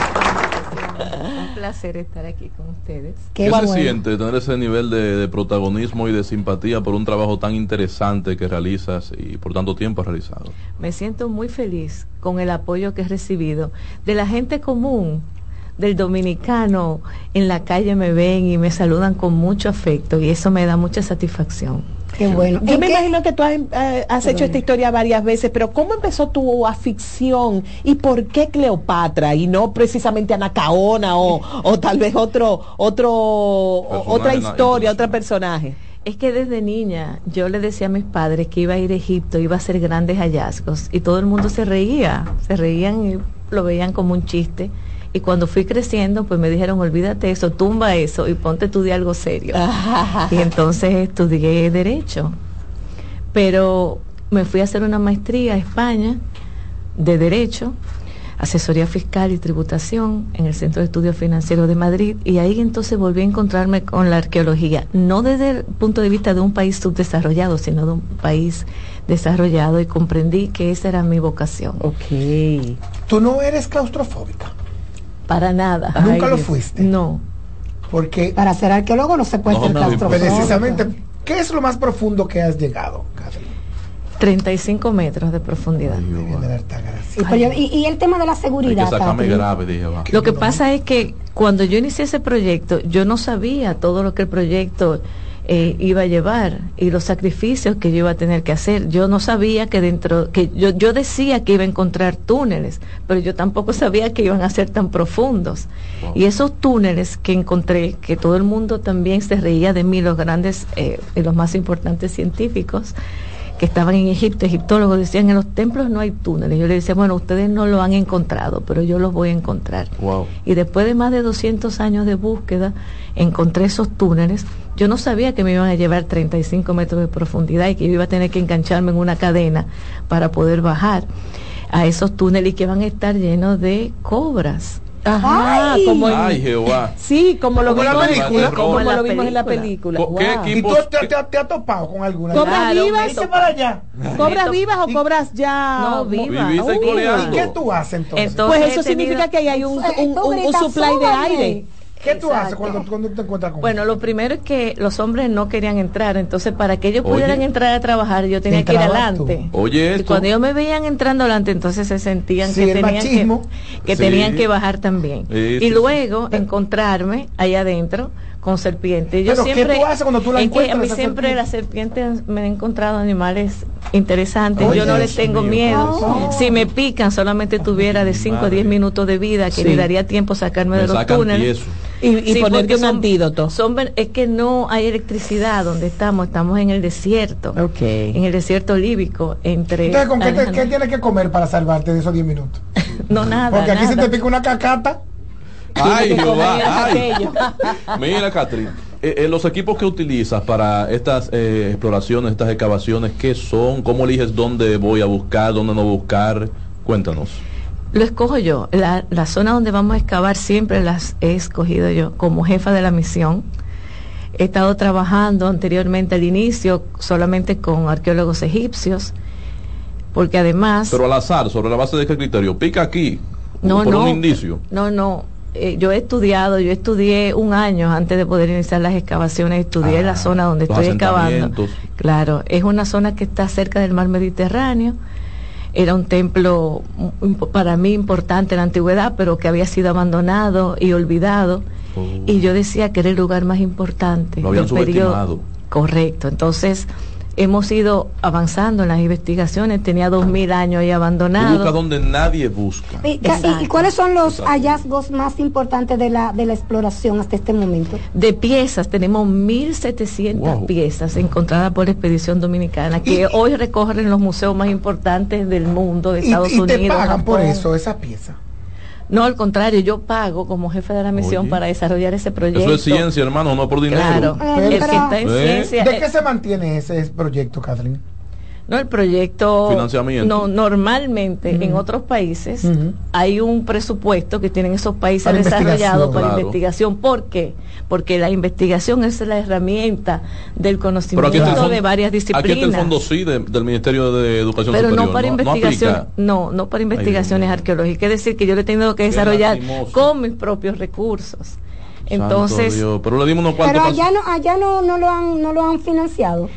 [1.62, 3.14] placer estar aquí con ustedes.
[3.36, 7.54] ¿Qué, se siente tener ese nivel de, protagonismo y de simpatía por un trabajo tan
[7.54, 10.52] interesante que realizas y por tanto tiempo has realizado?
[10.80, 13.72] Me siento muy feliz con el apoyo que he recibido
[14.08, 15.22] de la gente común,
[15.78, 17.02] del dominicano.
[17.36, 20.78] En la calle me ven y me saludan con mucho afecto y eso me da
[20.78, 21.84] mucha satisfacción.
[22.22, 22.60] Qué bueno.
[22.64, 26.30] Yo me imagino que tú has, eh, hecho esta historia varias veces, pero ¿cómo empezó
[26.30, 32.62] tu afición y por qué Cleopatra y no precisamente Anacaona o, o tal vez otro,
[32.78, 35.74] otro, otra historia, otro personaje?
[36.06, 38.96] Es que desde niña yo le decía a mis padres que iba a ir a
[38.96, 43.18] Egipto, iba a hacer grandes hallazgos y todo el mundo se reía, se reían y
[43.50, 44.70] lo veían como un chiste.
[45.14, 48.98] Y cuando fui creciendo, pues me dijeron, olvídate eso, tumba eso y ponte a estudiar
[48.98, 49.56] algo serio.
[50.32, 52.32] y entonces estudié derecho.
[53.34, 56.18] Pero me fui a hacer una maestría a España
[56.96, 57.74] de derecho.
[58.38, 62.98] asesoría fiscal y tributación en el Centro de Estudios Financieros de Madrid y ahí entonces
[62.98, 66.78] volví a encontrarme con la arqueología, no desde el punto de vista de un país
[66.78, 68.66] subdesarrollado, sino de un país
[69.08, 71.76] desarrollado y comprendí que esa era mi vocación.
[71.82, 72.78] Ok.
[73.08, 74.54] ¿Tú no eres claustrofóbica?
[75.34, 75.94] Para nada.
[76.04, 76.84] ¿Nunca lo fuiste?
[76.84, 77.20] No.
[77.90, 78.34] Porque...
[78.36, 80.26] Para ser arqueólogo no se puede ser claustrofóbico.
[80.26, 80.88] Precisamente,
[81.24, 83.52] ¿qué es lo más profundo que has llegado, Catherine?
[84.20, 85.98] 35 metros de profundidad.
[87.56, 88.90] y, el tema de la seguridad.
[90.12, 94.14] lo que pasa es que cuando yo inicié ese proyecto, yo no sabía todo lo
[94.14, 95.02] que el proyecto
[95.48, 98.90] eh, iba a llevar y los sacrificios que yo iba a tener que hacer.
[98.90, 103.20] Yo no sabía que dentro, que yo, yo decía que iba a encontrar túneles, pero
[103.20, 105.68] yo tampoco sabía que iban a ser tan profundos.
[106.16, 110.16] Y esos túneles que encontré, que todo el mundo también se reía de mí, los
[110.16, 112.94] grandes eh, y los más importantes científicos,
[113.62, 116.58] que estaban en Egipto, egiptólogos decían, en los templos no hay túneles.
[116.58, 119.88] Yo le decía, bueno, ustedes no lo han encontrado, pero yo los voy a encontrar.
[120.46, 122.74] Y después de más de 200 años de búsqueda,
[123.16, 124.46] encontré esos túneles.
[124.76, 127.94] Yo no sabía que me iban a llevar 35 metros de profundidad y que yo
[127.94, 129.68] iba a tener que engancharme en una cadena
[130.08, 131.04] para poder bajar
[131.70, 134.82] a esos túneles y que van a estar llenos de cobras.
[135.04, 136.94] Ajá, como Ay, Jehová.
[136.96, 140.00] Sí, como lo, vimos, la película, como, lo vimos en la película.
[140.44, 142.36] ¿Qué ¿Y tú te, te, has topado con alguna?
[142.36, 143.14] ¿Cobras vivas?
[143.30, 143.82] para allá.
[144.16, 145.80] ¿Cobras vivas o cobras ya?
[145.82, 146.54] No, vivas.
[146.54, 148.34] ¿Y qué tú haces entonces?
[148.36, 151.66] pues eso significa que ahí hay un, un, un supply de aire.
[152.04, 155.30] ¿Qué tú haces cuando, cuando, te encuentras con Bueno, lo primero es que los hombres
[155.30, 158.80] no querían entrar, entonces para que ellos pudieran entrar a trabajar, yo tenía que ir
[158.80, 159.50] adelante.
[159.52, 163.40] Oye, y cuando ellos me veían entrando adelante, entonces se sentían que, tenían que,
[163.86, 165.26] que tenían que bajar también.
[165.30, 168.12] y luego encontrarme ahí adentro
[168.42, 169.24] con serpientes.
[169.24, 170.78] Yo siempre, ¿qué tú haces cuando tú la encuentras?
[170.78, 174.68] a mí siempre las serpientes me han encontrado animales interesantes.
[174.74, 176.32] yo no les tengo miedo.
[176.38, 180.06] Si me pican, solamente tuviera de 5 a 10 minutos de vida, que le daría
[180.06, 181.62] tiempo sacarme de los túneles.
[182.02, 183.50] Y, y ponerte un antídoto.
[183.50, 187.54] Son, es que no hay electricidad donde estamos, estamos en el desierto.
[187.80, 189.38] En el desierto líbico.
[189.44, 192.62] Entre Entonces, ¿con qué, qué, tienes que comer para salvarte de esos 10 minutos?
[193.10, 193.56] no, nada.
[193.56, 195.02] Porque aquí se te pica una cacata.
[195.76, 197.14] Ay, Jehová, ay.
[198.00, 198.72] Mira, Catherine.
[199.04, 203.82] Eh, eh, los equipos que utilizas para estas eh, exploraciones, estas excavaciones, ¿qué son?
[203.82, 206.50] ¿Cómo eliges dónde voy a buscar, dónde no buscar?
[206.84, 207.32] Cuéntanos.
[207.94, 208.70] Lo escojo yo.
[208.72, 212.82] La, la zona donde vamos a excavar siempre las he escogido yo como jefa de
[212.82, 213.44] la misión.
[214.38, 219.14] He estado trabajando anteriormente al inicio solamente con arqueólogos egipcios,
[220.14, 220.90] porque además...
[220.90, 223.20] Pero al azar, sobre la base de qué criterio, pica aquí,
[223.62, 224.60] no, por no, un indicio.
[224.72, 228.94] No, no, eh, yo he estudiado, yo estudié un año antes de poder iniciar las
[228.94, 231.68] excavaciones, estudié la ah, zona donde estoy excavando.
[231.98, 234.96] Claro, es una zona que está cerca del mar Mediterráneo.
[235.74, 236.82] Era un templo
[237.52, 241.64] para mí importante en la antigüedad, pero que había sido abandonado y olvidado.
[241.96, 242.24] Oh.
[242.26, 245.40] Y yo decía que era el lugar más importante del periodo.
[245.70, 246.28] Correcto.
[246.28, 246.88] Entonces,
[247.38, 251.58] hemos ido avanzando en las investigaciones, tenía dos mil años ahí abandonado.
[251.58, 253.00] Busca donde nadie busca.
[253.04, 253.20] ¿Y,
[253.68, 257.98] cuáles son los hallazgos más importantes de la, de la exploración hasta este momento?
[258.14, 264.56] De piezas, tenemos 1.700 piezas encontradas por la Expedición Dominicana, que hoy recogen los museos
[264.56, 266.80] más importantes del mundo, de Estados Unidos.
[266.80, 268.36] ¿Y te pagan por eso, esa pieza?
[269.12, 272.62] No, al contrario, yo pago como jefe de la misión para desarrollar ese proyecto.
[272.62, 274.02] Eso es ciencia, hermano, no por dinero.
[274.02, 275.64] Claro, el que está en ¿Eh?
[275.66, 275.84] ciencia.
[275.84, 278.00] ¿De qué se mantiene ese proyecto, Catherine?
[278.72, 279.68] No, el proyecto.
[279.70, 280.26] Financiamiento.
[280.26, 282.66] No, normalmente en otros países
[283.12, 286.96] hay un presupuesto que tienen esos países desarrollados para investigación.
[286.96, 287.54] ¿Por qué?
[287.90, 290.22] Porque la investigación es la herramienta
[290.56, 292.46] del conocimiento de varias disciplinas.
[292.46, 296.70] Aquí está el fondo sí del Ministerio de Educación Pero no para investigación, no, no,
[296.70, 298.04] para investigaciones arqueológicas.
[298.04, 299.60] Es decir, que yo le he tenido que desarrollar
[299.92, 301.58] con mis propios recursos.
[302.06, 305.70] Entonces, pero le dimos unos Pero allá no, allá no, no lo han, no lo
[305.70, 306.50] han financiado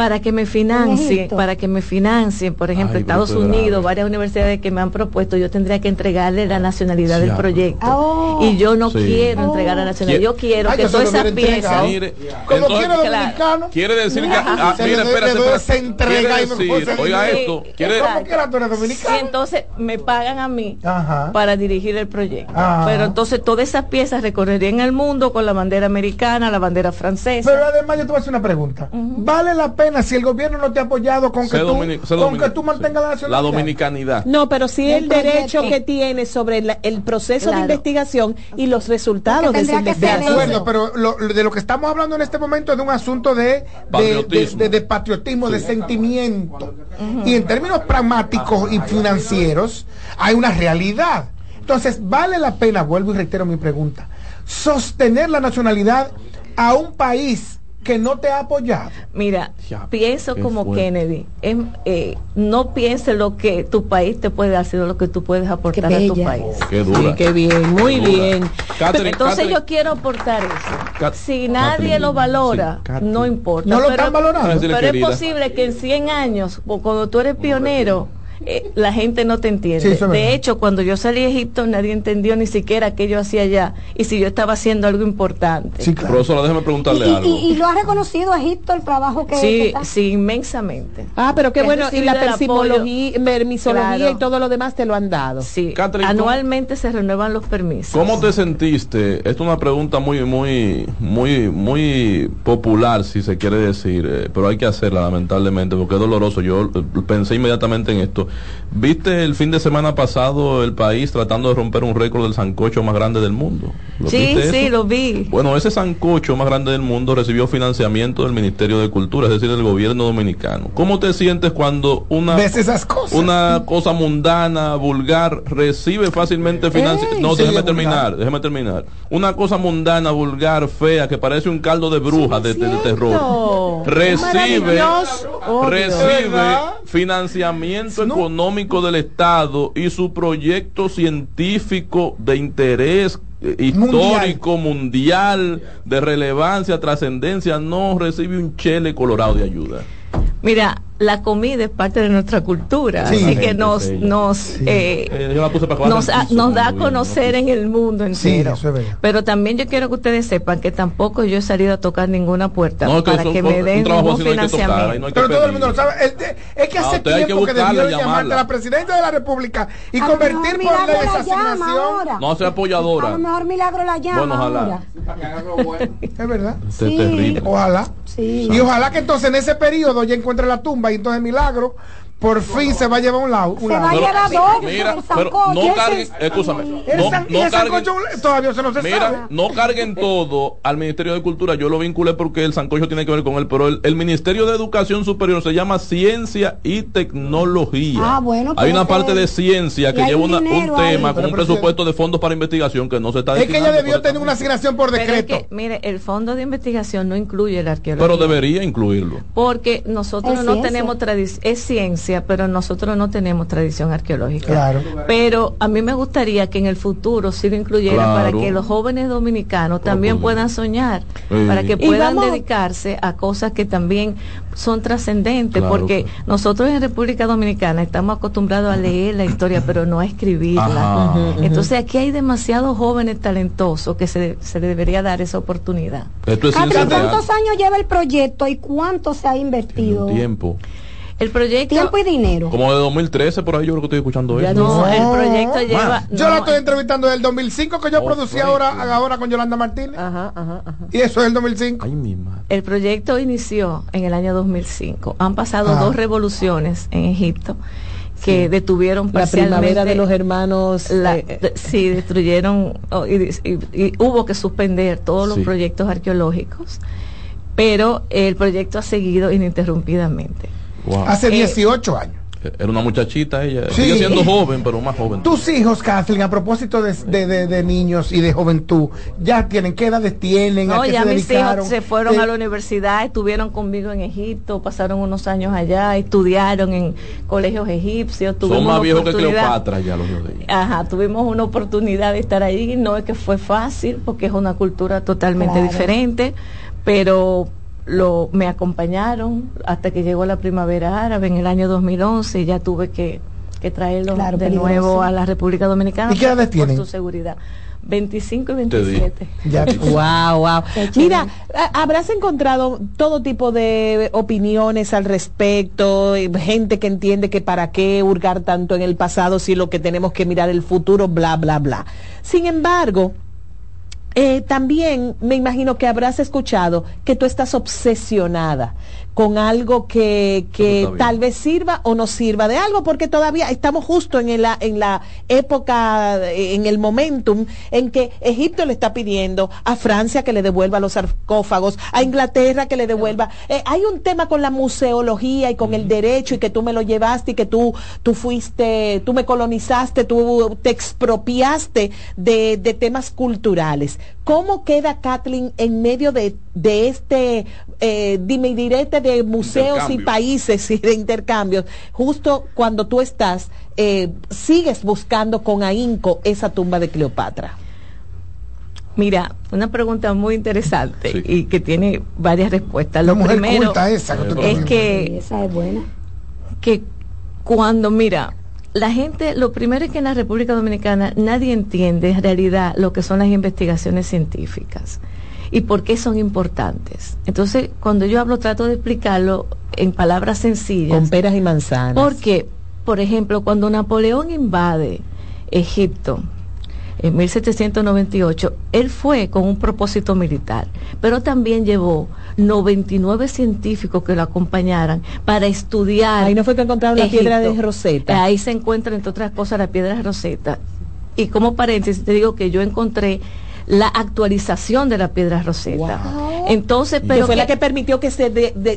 [0.00, 4.70] para que me financien, para que me financien, por ejemplo, Estados Unidos, varias universidades que
[4.70, 7.78] me han propuesto, yo tendría que entregarle la nacionalidad del proyecto.
[7.82, 8.38] Ah.
[8.40, 11.82] y yo no quiero entregar la nacionalidad, yo quiero que todas esas piezas.
[12.46, 13.68] Como quiere dominicano.
[13.70, 14.32] Quiere decir que.
[14.32, 17.62] Ah, mira, espérate, se entrega y me Oiga esto.
[17.76, 19.16] Quiere, ¿Cómo que dominicano?
[19.16, 20.78] Y entonces me pagan a mí
[21.34, 22.54] para dirigir el proyecto.
[22.86, 27.50] Pero entonces todas esas piezas recorrerían el mundo con la bandera americana, la bandera francesa.
[27.50, 28.88] Pero además yo te voy a hacer una pregunta.
[28.92, 29.89] ¿Vale la pena?
[29.90, 33.02] Pena si el gobierno no te ha apoyado con, que tú, con que tú, mantengas
[33.02, 33.42] la nacionalidad.
[33.42, 34.24] La dominicanidad.
[34.24, 39.52] No, pero sí el, derecho que tiene sobre el proceso de investigación y los resultados
[39.52, 40.36] de esa investigación.
[40.36, 43.34] De acuerdo, pero de lo que estamos hablando en este momento es de un asunto
[43.34, 46.74] de patriotismo, de, patriotismo, de sentimiento.
[47.24, 49.86] Y en términos pragmáticos y financieros
[50.18, 51.30] hay una realidad.
[51.58, 54.08] Entonces, vale la pena, vuelvo y reitero mi pregunta,
[54.44, 56.10] sostener la nacionalidad
[56.56, 58.90] a un país que no te ha apoyado.
[59.14, 59.52] Mira,
[59.88, 64.98] pienso como Kennedy, eh, no piense lo que tu país te puede hacer, sino lo
[64.98, 66.44] que tú puedes aportar a tu país.
[66.68, 67.14] Qué dura.
[67.14, 68.50] qué bien, muy bien.
[69.04, 71.12] entonces yo quiero aportar eso.
[71.14, 73.68] si nadie lo valora, no importa.
[73.68, 74.60] No lo están valorando.
[74.60, 78.08] Pero es posible que en 100 años, o cuando tú eres pionero,
[78.46, 79.96] eh, la gente no te entiende.
[79.96, 83.74] de hecho, cuando yo salí a Egipto, nadie entendió ni siquiera qué yo hacía allá
[83.94, 85.82] y si yo estaba haciendo algo importante.
[85.82, 86.14] Sí, claro.
[86.14, 87.38] Profesora, déjeme preguntarle ¿Y, algo.
[87.38, 91.06] Y, lo ha reconocido Egipto el trabajo que Sí, sí, inmensamente.
[91.16, 95.42] Ah, pero qué bueno, y la permisología y todo lo demás te lo han dado.
[95.42, 97.92] Sí, anualmente se renuevan los permisos.
[97.92, 99.16] ¿Cómo te sentiste?
[99.18, 104.48] Esta es una pregunta muy, muy, muy, muy popular, si se quiere decir, eh, pero
[104.48, 106.40] hay que hacerla lamentablemente porque es doloroso.
[106.40, 108.28] Yo eh, pensé inmediatamente en esto.
[108.72, 112.82] ¿Viste el fin de semana pasado el país tratando de romper un récord del sancocho
[112.84, 113.72] más grande del mundo?
[114.06, 115.26] sí, sí, lo vi.
[115.28, 119.50] Bueno, ese sancocho más grande del mundo recibió financiamiento del Ministerio de Cultura, es decir,
[119.50, 120.70] del gobierno dominicano.
[120.74, 123.18] ¿Cómo te sientes cuando una, esas cosas?
[123.18, 127.26] una cosa mundana, vulgar, recibe fácilmente financiamiento?
[127.26, 128.84] No, déjeme terminar, déjeme terminar.
[129.10, 133.82] Una cosa mundana, vulgar, fea, que parece un caldo de bruja de, terror.
[133.86, 134.80] Recibe,
[135.68, 136.40] recibe
[136.84, 145.62] financiamiento económico del Estado y su proyecto científico de interés eh, histórico mundial.
[145.86, 149.82] de relevancia, trascendencia, no recibe un chele colorado de ayuda.
[150.42, 155.34] Mira, la comida es parte de nuestra cultura, así que nos nos eh, eh,
[156.30, 158.54] nos, da a conocer en el mundo entero.
[159.00, 162.52] Pero también yo quiero que ustedes sepan que tampoco yo he salido a tocar ninguna
[162.52, 165.08] puerta para que, me den un financiamiento.
[165.14, 165.92] Pero todo el mundo lo sabe.
[166.54, 170.58] Es que hace tiempo que, debió llamarte a la presidenta de la República y convertir
[170.60, 172.20] por ley esa asignación.
[172.20, 173.08] No sea apoyadora.
[173.08, 174.82] A lo mejor Milagro la llama bueno, ojalá.
[176.02, 176.56] Es verdad.
[177.42, 177.88] Ojalá.
[178.18, 181.76] Y ojalá que entonces en ese periodo ya encuentre la tumba y entonces milagro
[182.20, 183.52] por fin se va a llevar un lado.
[183.52, 184.62] Un se va a llevar dos.
[184.62, 187.84] Mira, pero no carguen, escúchame, no, no carguen,
[188.20, 189.18] todavía se no se mira, sabe.
[189.30, 191.54] no carguen todo al Ministerio de Cultura.
[191.54, 194.44] Yo lo vinculé porque el sancocho tiene que ver con él, pero el, el Ministerio
[194.44, 197.98] de Educación Superior se llama Ciencia y Tecnología.
[198.02, 198.52] Ah, bueno.
[198.58, 202.20] Hay una parte de ciencia que lleva una, un tema con un presupuesto de fondos
[202.20, 205.36] para investigación que no se está Es que ella debió tener una asignación por decreto.
[205.36, 208.06] Es que, mire, el fondo de investigación no incluye la arqueología.
[208.06, 209.20] Pero debería incluirlo.
[209.32, 214.46] Porque nosotros no tenemos tradición, es ciencia pero nosotros no tenemos tradición arqueológica.
[214.46, 214.80] Claro.
[215.06, 218.66] Pero a mí me gustaría que en el futuro sí lo incluyera para que los
[218.66, 224.16] jóvenes dominicanos también puedan soñar, para que puedan dedicarse a cosas que también
[224.54, 230.00] son trascendentes, porque nosotros en República Dominicana estamos acostumbrados a leer la historia, pero no
[230.00, 231.36] a escribirla.
[231.40, 236.06] Entonces aquí hay demasiados jóvenes talentosos que se, se le debería dar esa oportunidad.
[236.24, 240.06] ¿Cuántos años lleva el proyecto y cuánto se ha invertido?
[240.06, 240.56] tiempo.
[241.20, 241.74] El proyecto.
[241.74, 242.48] Tiempo y dinero.
[242.48, 244.54] Como de 2013, por ahí yo creo que estoy escuchando eso.
[244.54, 246.04] No, el proyecto lleva.
[246.10, 249.98] yo la estoy entrevistando del 2005 que yo producí ahora, ahora con Yolanda Martínez.
[249.98, 250.86] Ajá, ajá, ajá.
[250.90, 251.84] Y eso es el 2005.
[251.84, 252.40] Ay, mi madre.
[252.48, 255.16] El proyecto inició en el año 2005.
[255.18, 257.56] Han pasado dos revoluciones en Egipto
[258.24, 261.52] que detuvieron la primavera de los hermanos eh, eh.
[261.54, 263.30] sí destruyeron oh, y,
[263.98, 266.80] hubo que suspender todos los proyectos arqueológicos
[267.56, 270.50] pero el proyecto ha seguido ininterrumpidamente
[271.06, 272.20] Hace 18 eh, años.
[272.42, 273.70] Era una muchachita ella.
[273.70, 275.22] Sigue siendo joven, pero más joven.
[275.22, 278.88] Tus hijos, Kathleen, a propósito de, niños y de juventud,
[279.22, 280.68] ya tienen, ¿qué edades tienen?
[280.68, 285.00] No, ya se mis hijos se fueron a la universidad, estuvieron conmigo en Egipto, pasaron
[285.00, 286.94] unos años allá, estudiaron en
[287.26, 288.36] colegios egipcios.
[288.40, 290.44] Son más viejos que Cleopatra ya los de ellos.
[290.48, 292.74] Ajá, tuvimos una oportunidad de estar ahí.
[292.76, 296.32] No es que fue fácil, porque es una cultura totalmente diferente,
[296.84, 297.48] pero
[297.86, 302.58] lo, me acompañaron hasta que llegó la primavera árabe en el año 2011 y ya
[302.58, 303.20] tuve que,
[303.60, 306.76] que traerlo de nuevo a la República Dominicana ¿Y qué edades tienen?
[306.76, 307.36] por su seguridad.
[307.82, 309.28] 25 y 27.
[309.90, 310.62] wow, wow.
[310.96, 311.26] Mira,
[311.72, 318.40] habrás encontrado todo tipo de opiniones al respecto, gente que entiende que para qué hurgar
[318.40, 321.86] tanto en el pasado si lo que tenemos que mirar el futuro, bla, bla, bla.
[322.22, 323.12] Sin embargo,
[324.14, 328.74] eh, también me imagino que habrás escuchado que tú estás obsesionada
[329.14, 333.84] con algo que, que tal vez sirva o no sirva de algo, porque todavía estamos
[333.84, 339.50] justo en la, en la época, en el momentum en que Egipto le está pidiendo
[339.64, 343.30] a Francia que le devuelva los sarcófagos, a Inglaterra que le devuelva.
[343.48, 346.72] Eh, hay un tema con la museología y con el derecho y que tú me
[346.72, 352.74] lo llevaste y que tú, tú fuiste, tú me colonizaste, tú te expropiaste de, de
[352.74, 353.98] temas culturales.
[354.30, 357.46] ¿Cómo queda Kathleen en medio de, de este
[357.80, 361.64] eh, dime y direte de museos y países y de intercambios?
[361.90, 367.58] Justo cuando tú estás, eh, sigues buscando con ahínco esa tumba de Cleopatra.
[368.94, 373.04] Mira, una pregunta muy interesante y que tiene varias respuestas.
[373.04, 375.82] Lo primero esa, es que esa es buena.
[376.60, 376.84] Que
[377.42, 378.36] cuando mira,
[378.72, 382.92] la gente, lo primero es que en la República Dominicana nadie entiende en realidad lo
[382.92, 385.00] que son las investigaciones científicas
[385.50, 387.16] y por qué son importantes.
[387.26, 389.46] Entonces, cuando yo hablo, trato de explicarlo
[389.76, 390.98] en palabras sencillas.
[390.98, 391.94] Con peras y manzanas.
[391.94, 392.48] Porque,
[392.84, 395.00] por ejemplo, cuando Napoleón invade
[395.50, 396.22] Egipto,
[397.02, 400.68] en 1798, él fue con un propósito militar,
[401.00, 406.24] pero también llevó 99 científicos que lo acompañaran para estudiar.
[406.24, 408.22] Ahí no fue que encontraron la piedra de Rosetta.
[408.22, 410.58] Ahí se encuentra, entre otras cosas, la piedra de Rosetta.
[411.16, 413.20] Y como paréntesis, te digo que yo encontré
[413.70, 416.00] la actualización de la piedra roseta.
[416.48, 418.24] Entonces, pero fue la que permitió que se,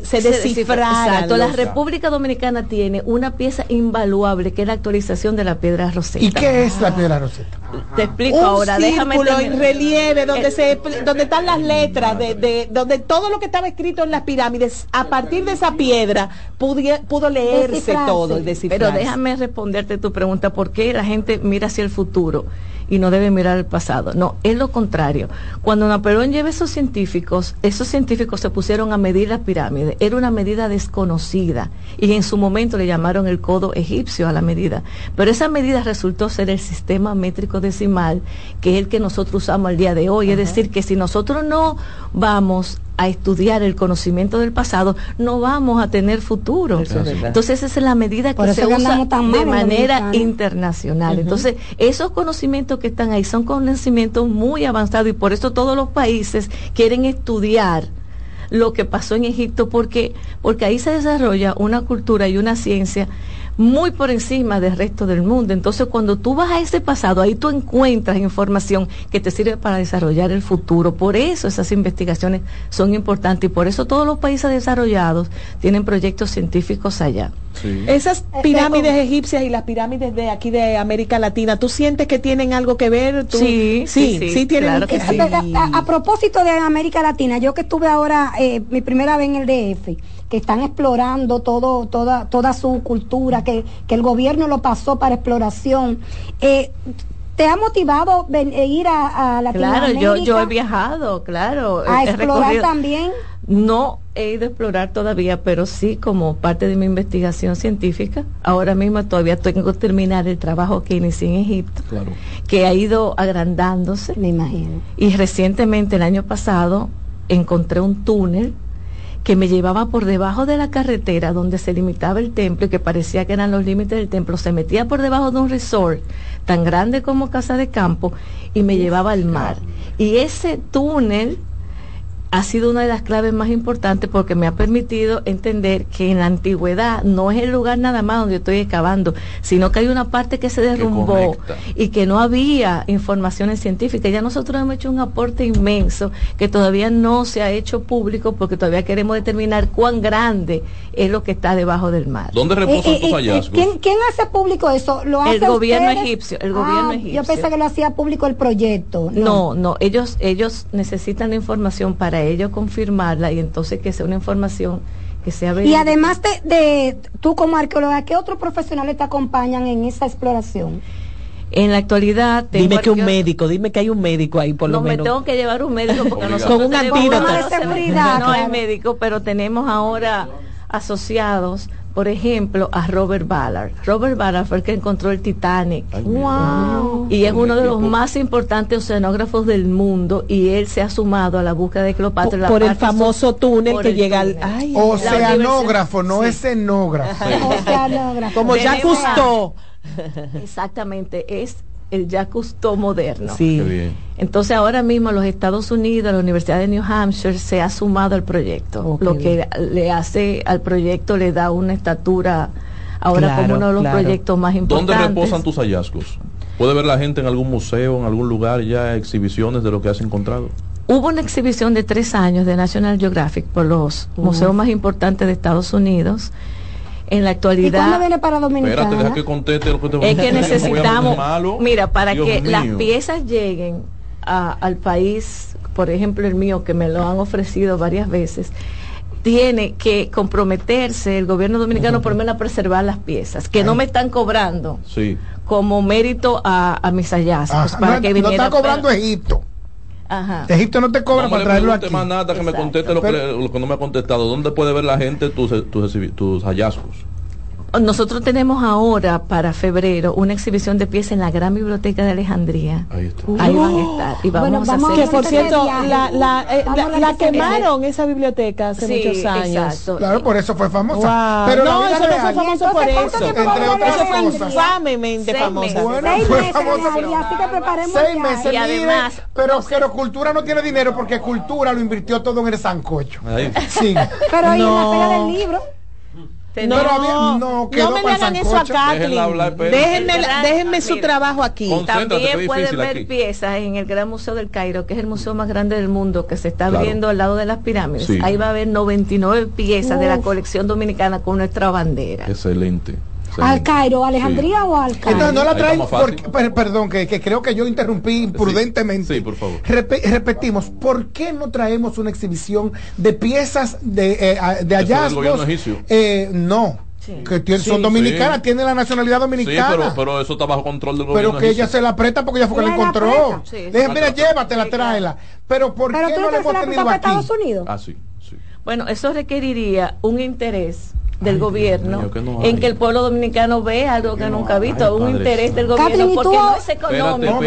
[0.04, 1.16] se, descifrara.
[1.16, 5.90] Exacto, la República Dominicana tiene una pieza invaluable que es la actualización de la piedra
[5.90, 6.24] roseta.
[6.24, 7.58] ¿Y qué es la piedra roseta?
[7.96, 13.30] Te explico ahora, déjame en relieve donde se donde están las letras de, donde todo
[13.30, 16.30] lo que estaba escrito en las pirámides a partir de esa piedra
[16.60, 18.40] pudo, leerse todo
[18.70, 22.46] Pero déjame responderte tu pregunta, ¿por qué la gente mira hacia el futuro?
[22.94, 24.14] Y no debe mirar el pasado.
[24.14, 25.28] No, es lo contrario.
[25.64, 29.98] Cuando Napoleón lleva esos científicos, esos científicos se pusieron a medir las pirámides.
[30.00, 34.42] Era una medida desconocida y en su momento le llamaron el codo egipcio a la
[34.42, 34.84] medida.
[35.16, 38.22] Pero esa medida resultó ser el sistema métrico decimal,
[38.62, 40.30] que es el que nosotros usamos al día de hoy.
[40.30, 41.78] Es decir, que si nosotros no
[42.14, 46.80] vamos a estudiar el conocimiento del pasado, no vamos a tener futuro.
[46.80, 51.20] Entonces esa es la medida que se usa de manera internacional.
[51.20, 55.90] Entonces esos conocimientos que están ahí son conocimientos muy avanzados y por eso todos los
[55.90, 57.88] países quieren estudiar
[58.50, 60.14] lo que pasó en Egipto porque
[60.44, 63.08] porque ahí se desarrolla una cultura y una ciencia
[63.58, 65.54] muy por encima del resto del mundo.
[65.54, 69.78] Entonces, cuando tú vas a ese pasado, ahí tú encuentras información que te sirve para
[69.78, 70.96] desarrollar el futuro.
[70.96, 75.30] Por eso esas investigaciones son importantes y por eso todos los países desarrollados
[75.60, 77.32] tienen proyectos científicos allá.
[77.88, 82.20] Esas eh, pirámides egipcias y las pirámides de aquí de América Latina, ¿tú sientes que
[82.20, 83.28] tienen algo que ver?
[83.30, 85.00] Sí, sí, sí, tienen que
[85.56, 89.46] A, propósito de América Latina, yo que estuve ahora eh, mi primera vez en el
[89.46, 89.98] DF,
[90.34, 96.00] que están explorando todo, toda, toda su cultura, que, el gobierno lo pasó para exploración.
[96.42, 96.72] Eh,
[97.36, 100.00] ¿Te ha motivado eh, ir a, a Latinoamérica?
[100.00, 101.84] Claro, yo, yo he viajado, claro.
[101.88, 103.12] ¿A explorar también?
[103.46, 108.24] No he ido a explorar todavía, pero sí como parte de mi investigación científica.
[108.42, 111.84] Ahora mismo todavía tengo que terminar el trabajo que inicié en Egipto,
[112.48, 114.16] que ha ido agrandándose.
[114.16, 114.82] Me imagino.
[114.98, 116.90] Y recientemente, el año pasado,
[117.30, 118.56] encontré un túnel
[119.24, 122.80] que me llevaba por debajo de la carretera donde se limitaba el templo y que
[122.80, 126.02] parecía que eran los límites del templo, se metía por debajo de un resort
[126.46, 128.12] tan grande como Casa de Campo
[128.54, 129.58] y me llevaba al mar.
[129.98, 131.38] Y ese túnel
[132.34, 136.18] ha sido una de las claves más importantes porque me ha permitido entender que en
[136.18, 139.14] la antigüedad no es el lugar nada más donde estoy excavando,
[139.44, 141.38] sino que hay una parte que se derrumbó
[141.76, 144.12] y que no había informaciones científicas.
[144.12, 148.58] Ya nosotros hemos hecho un aporte inmenso que todavía no se ha hecho público porque
[148.58, 150.64] todavía queremos determinar cuán grande
[150.94, 152.32] es lo que está debajo del mar.
[152.34, 153.78] ¿Dónde reposan eh, eh, eh, hallazgos?
[153.80, 155.06] ¿quién, hace público eso?
[155.06, 156.40] ¿Lo hace el gobierno egipcio.
[156.42, 157.22] El gobierno ah, egipcio.
[157.22, 159.12] Yo pensé que lo hacía público el proyecto.
[159.14, 164.06] No, no, no ellos, ellos necesitan la información para ellos confirmarla y entonces que sea
[164.06, 164.82] una información
[165.24, 170.06] que sea Y además de, tú como arqueóloga, ¿qué otros profesionales te acompañan en esa
[170.06, 170.82] exploración?
[171.52, 174.82] En la actualidad Dime que un médico, dime que hay un médico ahí por lo
[174.82, 174.98] menos.
[174.98, 177.28] No me tengo que llevar un médico porque nosotros con un antídoto.
[178.20, 180.28] No hay médico, pero tenemos ahora
[180.68, 183.72] asociados por ejemplo, a Robert Ballard.
[183.86, 185.86] Robert Ballard fue el que encontró el Titanic.
[186.04, 187.08] wow.
[187.10, 191.38] Y es uno de los más importantes oceanógrafos del mundo y él se ha sumado
[191.38, 192.48] a la búsqueda de Cleopatra.
[192.48, 194.38] Por, el famoso túnel que llega al...
[194.74, 197.26] Oceanógrafo, no escenógrafo.
[197.60, 198.34] Oceanógrafo.
[198.34, 199.54] Como ya gustó.
[200.42, 201.58] Exactamente, es
[201.94, 203.36] el Jacques Cousteau moderno.
[203.36, 203.62] Sí.
[204.18, 208.24] Entonces ahora mismo los Estados Unidos, la Universidad de New Hampshire se ha sumado al
[208.24, 212.50] proyecto, lo que le hace al proyecto le da una estatura
[213.00, 214.98] ahora como uno de los proyectos más importantes.
[214.98, 216.20] ¿Dónde reposan tus hallazgos?
[216.58, 219.90] ¿Puede ver la gente en algún museo, en algún lugar ya exhibiciones de lo que
[219.90, 220.50] has encontrado?
[220.88, 225.34] Hubo una exhibición de tres años de National Geographic por los museos más importantes de
[225.34, 226.32] Estados Unidos.
[227.08, 227.80] En la actualidad.
[227.80, 228.82] ¿Y cuándo viene para Dominicana?
[228.84, 231.18] Espérate, deja que conteste lo que te Es que necesitamos.
[231.60, 233.84] mira, para que las piezas lleguen
[234.22, 238.52] al país, por ejemplo el mío, que me lo han ofrecido varias veces,
[239.22, 243.74] tiene que comprometerse el gobierno dominicano por lo menos a preservar las piezas, que no
[243.74, 244.80] me están cobrando
[245.46, 247.76] como mérito a, mis hallazgos.
[247.78, 249.44] para no, que no está cobrando Egipto.
[250.10, 250.46] Ajá.
[250.50, 251.90] Egipto no te cobra para traerlo aquí.
[251.90, 254.28] más nada que me conteste lo, que, lo, que, no me ha contestado.
[254.28, 257.06] ¿Dónde puede ver la gente tus, tus, tus hallazgos?
[257.82, 262.86] Nosotros tenemos ahora para febrero una exhibición de piezas en la gran biblioteca de Alejandría.
[262.92, 263.44] Ahí, está.
[263.44, 264.16] Ahí van a estar.
[264.22, 264.96] Y vamos, a hacer.
[264.96, 266.66] Que por cierto, la, la, eh,
[267.00, 269.74] la, quemaron esa biblioteca hace muchos años.
[269.74, 269.98] Exacto.
[269.98, 271.46] Claro, por eso fue famosa.
[271.48, 273.26] Pero no, eso no fue famoso por eso.
[273.26, 275.82] Entre otras eso fue infamemente famosa.
[275.82, 276.90] Bueno, fue famosa.
[276.90, 278.54] Así que preparemos Seis meses.
[278.54, 279.22] Y además.
[279.34, 283.22] Pero, pero Cultura no tiene dinero porque Cultura lo invirtió todo en el sancocho.
[283.68, 283.96] Sí.
[284.30, 285.83] Pero ahí en la feria del libro.
[286.56, 287.70] No, no,
[288.04, 289.12] me hagan eso a Kathleen.
[289.58, 291.72] Déjenme, déjenme su trabajo aquí.
[291.86, 295.48] También pueden ver piezas en el Gran Museo del Cairo, que es el museo más
[295.48, 298.10] grande del mundo, que se está abriendo al lado de las pirámides.
[298.22, 302.26] Ahí va a haber 99 piezas de la colección dominicana con nuestra bandera.
[302.28, 302.96] Excelente.
[303.42, 305.32] ¿Al Cairo, Alejandría o al Cairo?
[305.32, 305.82] no la traen,
[306.54, 309.16] perdón, que, creo que yo interrumpí imprudentemente.
[309.16, 309.60] Sí, por favor.
[309.66, 315.48] repetimos, ¿por qué no traemos una exhibición de piezas de, eh, de hallazgos?
[315.90, 316.80] Eh, no.
[317.46, 319.68] que son dominicanas, tiene la nacionalidad dominicana.
[319.68, 321.32] Sí, pero, pero, eso está bajo control del gobierno.
[321.32, 323.42] Pero que ella se la aprieta porque ella fue que la encontró.
[323.46, 325.18] Sí, mira, llévatela, tráela.
[325.48, 326.96] Pero ¿por qué no le hemos tenido aquí?
[326.96, 327.66] Estados Unidos?
[327.68, 328.38] Ah, sí, sí.
[328.64, 330.94] Bueno, eso requeriría un interés
[331.24, 332.12] del gobierno
[332.44, 336.14] en que el pueblo dominicano vea algo que nunca ha visto, un interés del gobierno,
[336.14, 337.42] porque no es económico,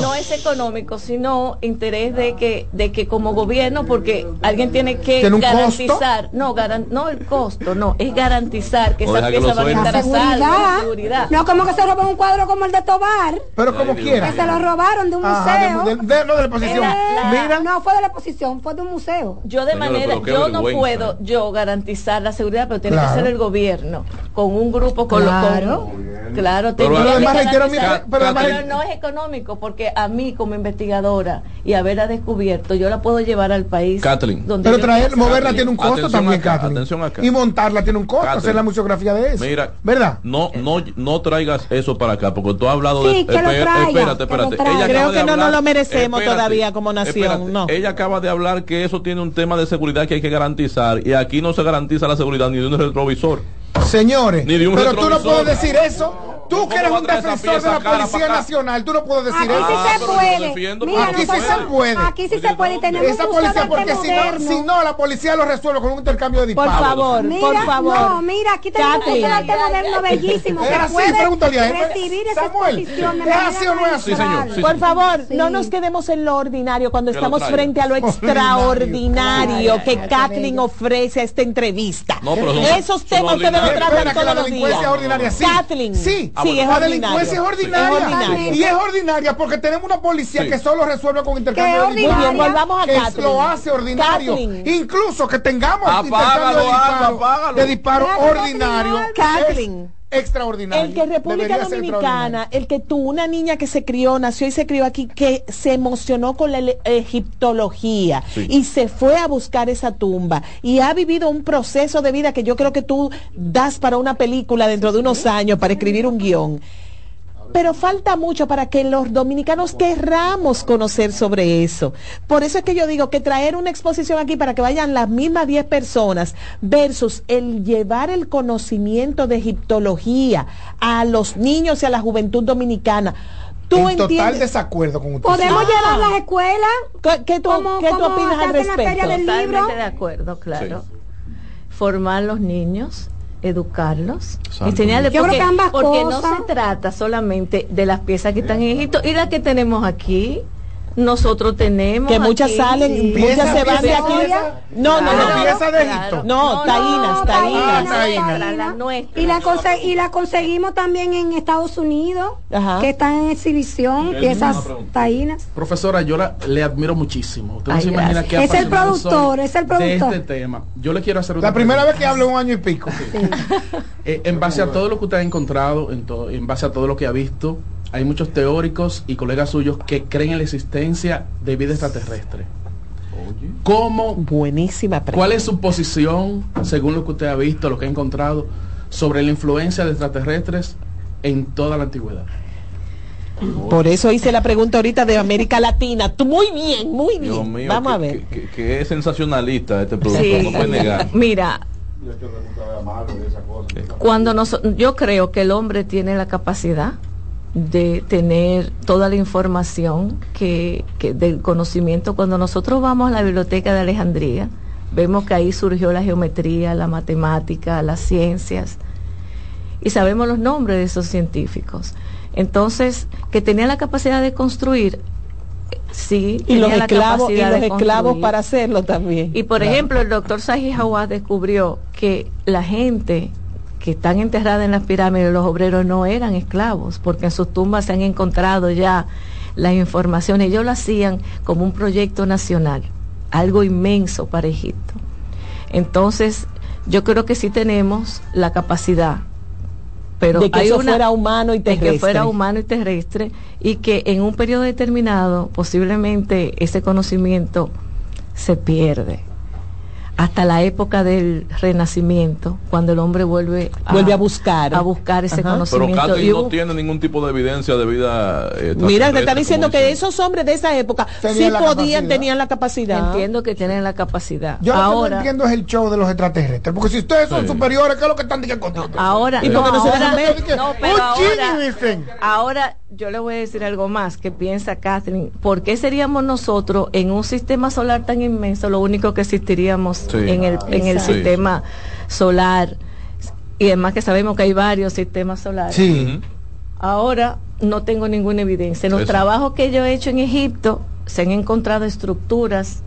[0.00, 5.28] no es económico, sino interés de que de que como gobierno, porque alguien tiene que
[5.38, 6.54] garantizar, no,
[6.90, 11.30] no el costo, no, es garantizar que esas piezas van a estar a salvo, seguridad.
[11.30, 14.36] No como que se roben un cuadro como el de Tobar, pero como quiera, que
[14.36, 16.84] se lo robaron de un museo, de, de, no de la exposición,
[17.30, 17.60] Mira.
[17.60, 19.40] no fue de la exposición, fue de un museo.
[19.44, 23.38] Yo de manera, yo no puedo yo garantizar la seguridad, pero tiene que ser el
[23.38, 25.90] gobierno con un grupo con claro,
[26.34, 26.90] claro pero,
[28.66, 33.52] no es económico porque a mí como investigadora y haberla descubierto yo la puedo llevar
[33.52, 34.44] al país Kathleen.
[34.62, 36.42] pero traer moverla tiene un costo también
[37.22, 41.20] y montarla tiene un costo hacer la museografía de eso mira verdad no no no
[41.20, 44.56] traigas eso para acá porque tú has hablado de espérate espérate.
[44.56, 47.66] creo que no nos lo merecemos todavía como nación no.
[47.68, 51.06] Ella acaba de hablar que eso tiene un tema de seguridad que hay que garantizar
[51.06, 53.42] y aquí no se garantiza la seguridad ni de un retrovisor.
[53.86, 58.28] Señores, pero tú no puedes decir eso Tú que eres un defensor de la Policía
[58.28, 59.84] Nacional, tú no puedes decir aquí eso.
[59.84, 60.76] Sí se puede.
[60.86, 61.96] Mira, aquí sí se puede.
[61.98, 65.36] Aquí sí se puede y tenemos Esa policía, porque si no, si no, la policía
[65.36, 66.74] lo resuelve con un intercambio de disparos.
[66.74, 67.98] Por favor, mira, por favor.
[67.98, 71.88] No, mira, aquí tenemos un arte moderno bellísimo que puede a él.
[71.88, 74.14] recibir esa exposición ¿Es así o no es así?
[74.16, 74.60] señor.
[74.60, 80.06] por favor, no nos quedemos en lo ordinario cuando estamos frente a lo extraordinario que
[80.08, 82.20] Kathleen ofrece a esta entrevista.
[82.76, 84.78] Esos temas que nos tratan todos los días.
[85.38, 87.20] Kathleen, sí, sí, es ordinario.
[87.20, 88.54] es ordinaria.
[88.54, 92.36] Y es ordinaria porque tenemos una policía que solo resuelve con intercambio de disparos.
[92.36, 94.36] volvamos a que lo hace ordinario.
[94.38, 99.00] Incluso que tengamos intercambio de disparos de ordinario.
[100.18, 100.84] Extraordinario.
[100.84, 104.66] El que República Dominicana, el que tú, una niña que se crió, nació y se
[104.66, 110.42] crió aquí, que se emocionó con la egiptología y se fue a buscar esa tumba
[110.62, 114.14] y ha vivido un proceso de vida que yo creo que tú das para una
[114.14, 116.60] película dentro de unos años, para escribir un guion
[117.54, 121.92] pero falta mucho para que los dominicanos querramos conocer sobre eso.
[122.26, 125.08] Por eso es que yo digo que traer una exposición aquí para que vayan las
[125.08, 130.48] mismas 10 personas versus el llevar el conocimiento de egiptología
[130.80, 133.14] a los niños y a la juventud dominicana.
[133.68, 135.28] ¿Tú en total desacuerdo con usted.
[135.28, 136.70] ¿Podemos llevar las escuelas?
[137.24, 139.00] ¿Qué, tú, ¿qué tú opinas al respecto?
[139.00, 140.84] Totalmente de acuerdo, claro.
[141.70, 143.10] Formar los niños
[143.44, 145.40] educarlos, enseñarles porque,
[145.70, 149.38] porque no se trata solamente de las piezas que están en Egipto y las que
[149.38, 150.40] tenemos aquí.
[150.96, 154.12] Nosotros tenemos que muchas salen muchas se van de aquí.
[154.76, 155.42] no no no.
[155.42, 158.76] Pieza de Egipto no taínas taínas.
[159.16, 159.40] Y la
[159.82, 162.34] y la conseguimos también en Estados Unidos
[162.80, 165.48] que están en exhibición piezas taínas.
[165.54, 166.16] Profesora yo
[166.46, 167.56] le admiro muchísimo.
[167.58, 170.62] Usted no se imagina que es el productor es el productor de este tema.
[170.80, 172.90] Yo le quiero hacer la primera vez que hablo un año y pico.
[174.06, 176.86] Eh, en base a todo lo que usted ha encontrado en, en base a todo
[176.86, 177.58] lo que ha visto
[177.94, 182.44] hay muchos teóricos y colegas suyos que creen en la existencia de vida extraterrestre.
[183.62, 184.16] ¿Cómo?
[184.16, 185.16] Buenísima pregunta.
[185.16, 188.48] ¿Cuál es su posición, según lo que usted ha visto, lo que ha encontrado,
[188.88, 190.74] sobre la influencia de extraterrestres
[191.22, 192.24] en toda la antigüedad?
[193.70, 196.08] Por eso hice la pregunta ahorita de América Latina.
[196.08, 197.68] Tú muy bien, muy bien.
[197.68, 198.24] Vamos a ver.
[198.24, 201.10] Que, es sensacionalista este producto, no puede negar.
[201.14, 201.60] Mira,
[203.98, 206.94] cuando nos, yo creo que el hombre tiene la capacidad
[207.54, 212.16] de tener toda la información que, del conocimiento.
[212.16, 214.48] Cuando nosotros vamos a la biblioteca de Alejandría,
[214.92, 218.78] vemos que ahí surgió la geometría, la matemática, las ciencias,
[219.80, 221.94] y sabemos los nombres de esos científicos.
[222.34, 224.98] Entonces, que tenía la capacidad de construir,
[225.92, 229.30] sí, y los esclavos, y los esclavos para hacerlo también.
[229.34, 233.30] Y por ejemplo, el doctor Saji Hawass descubrió que la gente
[233.84, 237.84] que están enterradas en las pirámides, los obreros no eran esclavos, porque en sus tumbas
[237.84, 239.04] se han encontrado ya
[239.56, 240.48] las informaciones.
[240.48, 242.82] Ellos lo hacían como un proyecto nacional,
[243.30, 244.94] algo inmenso para Egipto.
[245.68, 246.46] Entonces,
[246.86, 249.18] yo creo que sí tenemos la capacidad.
[250.18, 251.92] Pero de que hay fuera humano y terrestre.
[251.92, 257.68] que fuera humano y terrestre y que en un periodo determinado posiblemente ese conocimiento
[258.34, 259.20] se pierde
[260.16, 265.24] hasta la época del renacimiento, cuando el hombre vuelve a, vuelve a buscar a buscar
[265.24, 266.00] ese conocimiento.
[266.02, 268.50] Pero Katy no tiene ningún tipo de evidencia de vida.
[268.56, 272.46] Eh, Mira, te está diciendo que esos hombres de esa época sí podían, tenían la
[272.46, 273.08] capacidad.
[273.08, 274.58] Entiendo que tienen la capacidad.
[274.60, 277.28] Yo ahora, lo que no entiendo es el show de los extraterrestres, porque si ustedes
[277.28, 278.54] son superiores, ¿qué es lo que están diciendo?
[278.96, 281.56] ahora, y porque no, se dejan no, pero ahora,
[282.20, 285.30] ahora yo le voy a decir algo más que piensa Catherine.
[285.40, 290.44] ¿Por qué seríamos nosotros en un sistema solar tan inmenso lo único que existiríamos en
[290.44, 291.62] el, en el sistema
[292.08, 292.76] solar?
[293.58, 295.80] Y además que sabemos que hay varios sistemas solares.
[296.78, 298.86] Ahora no tengo ninguna evidencia.
[298.88, 302.82] En los trabajos que yo he hecho en Egipto se han encontrado estructuras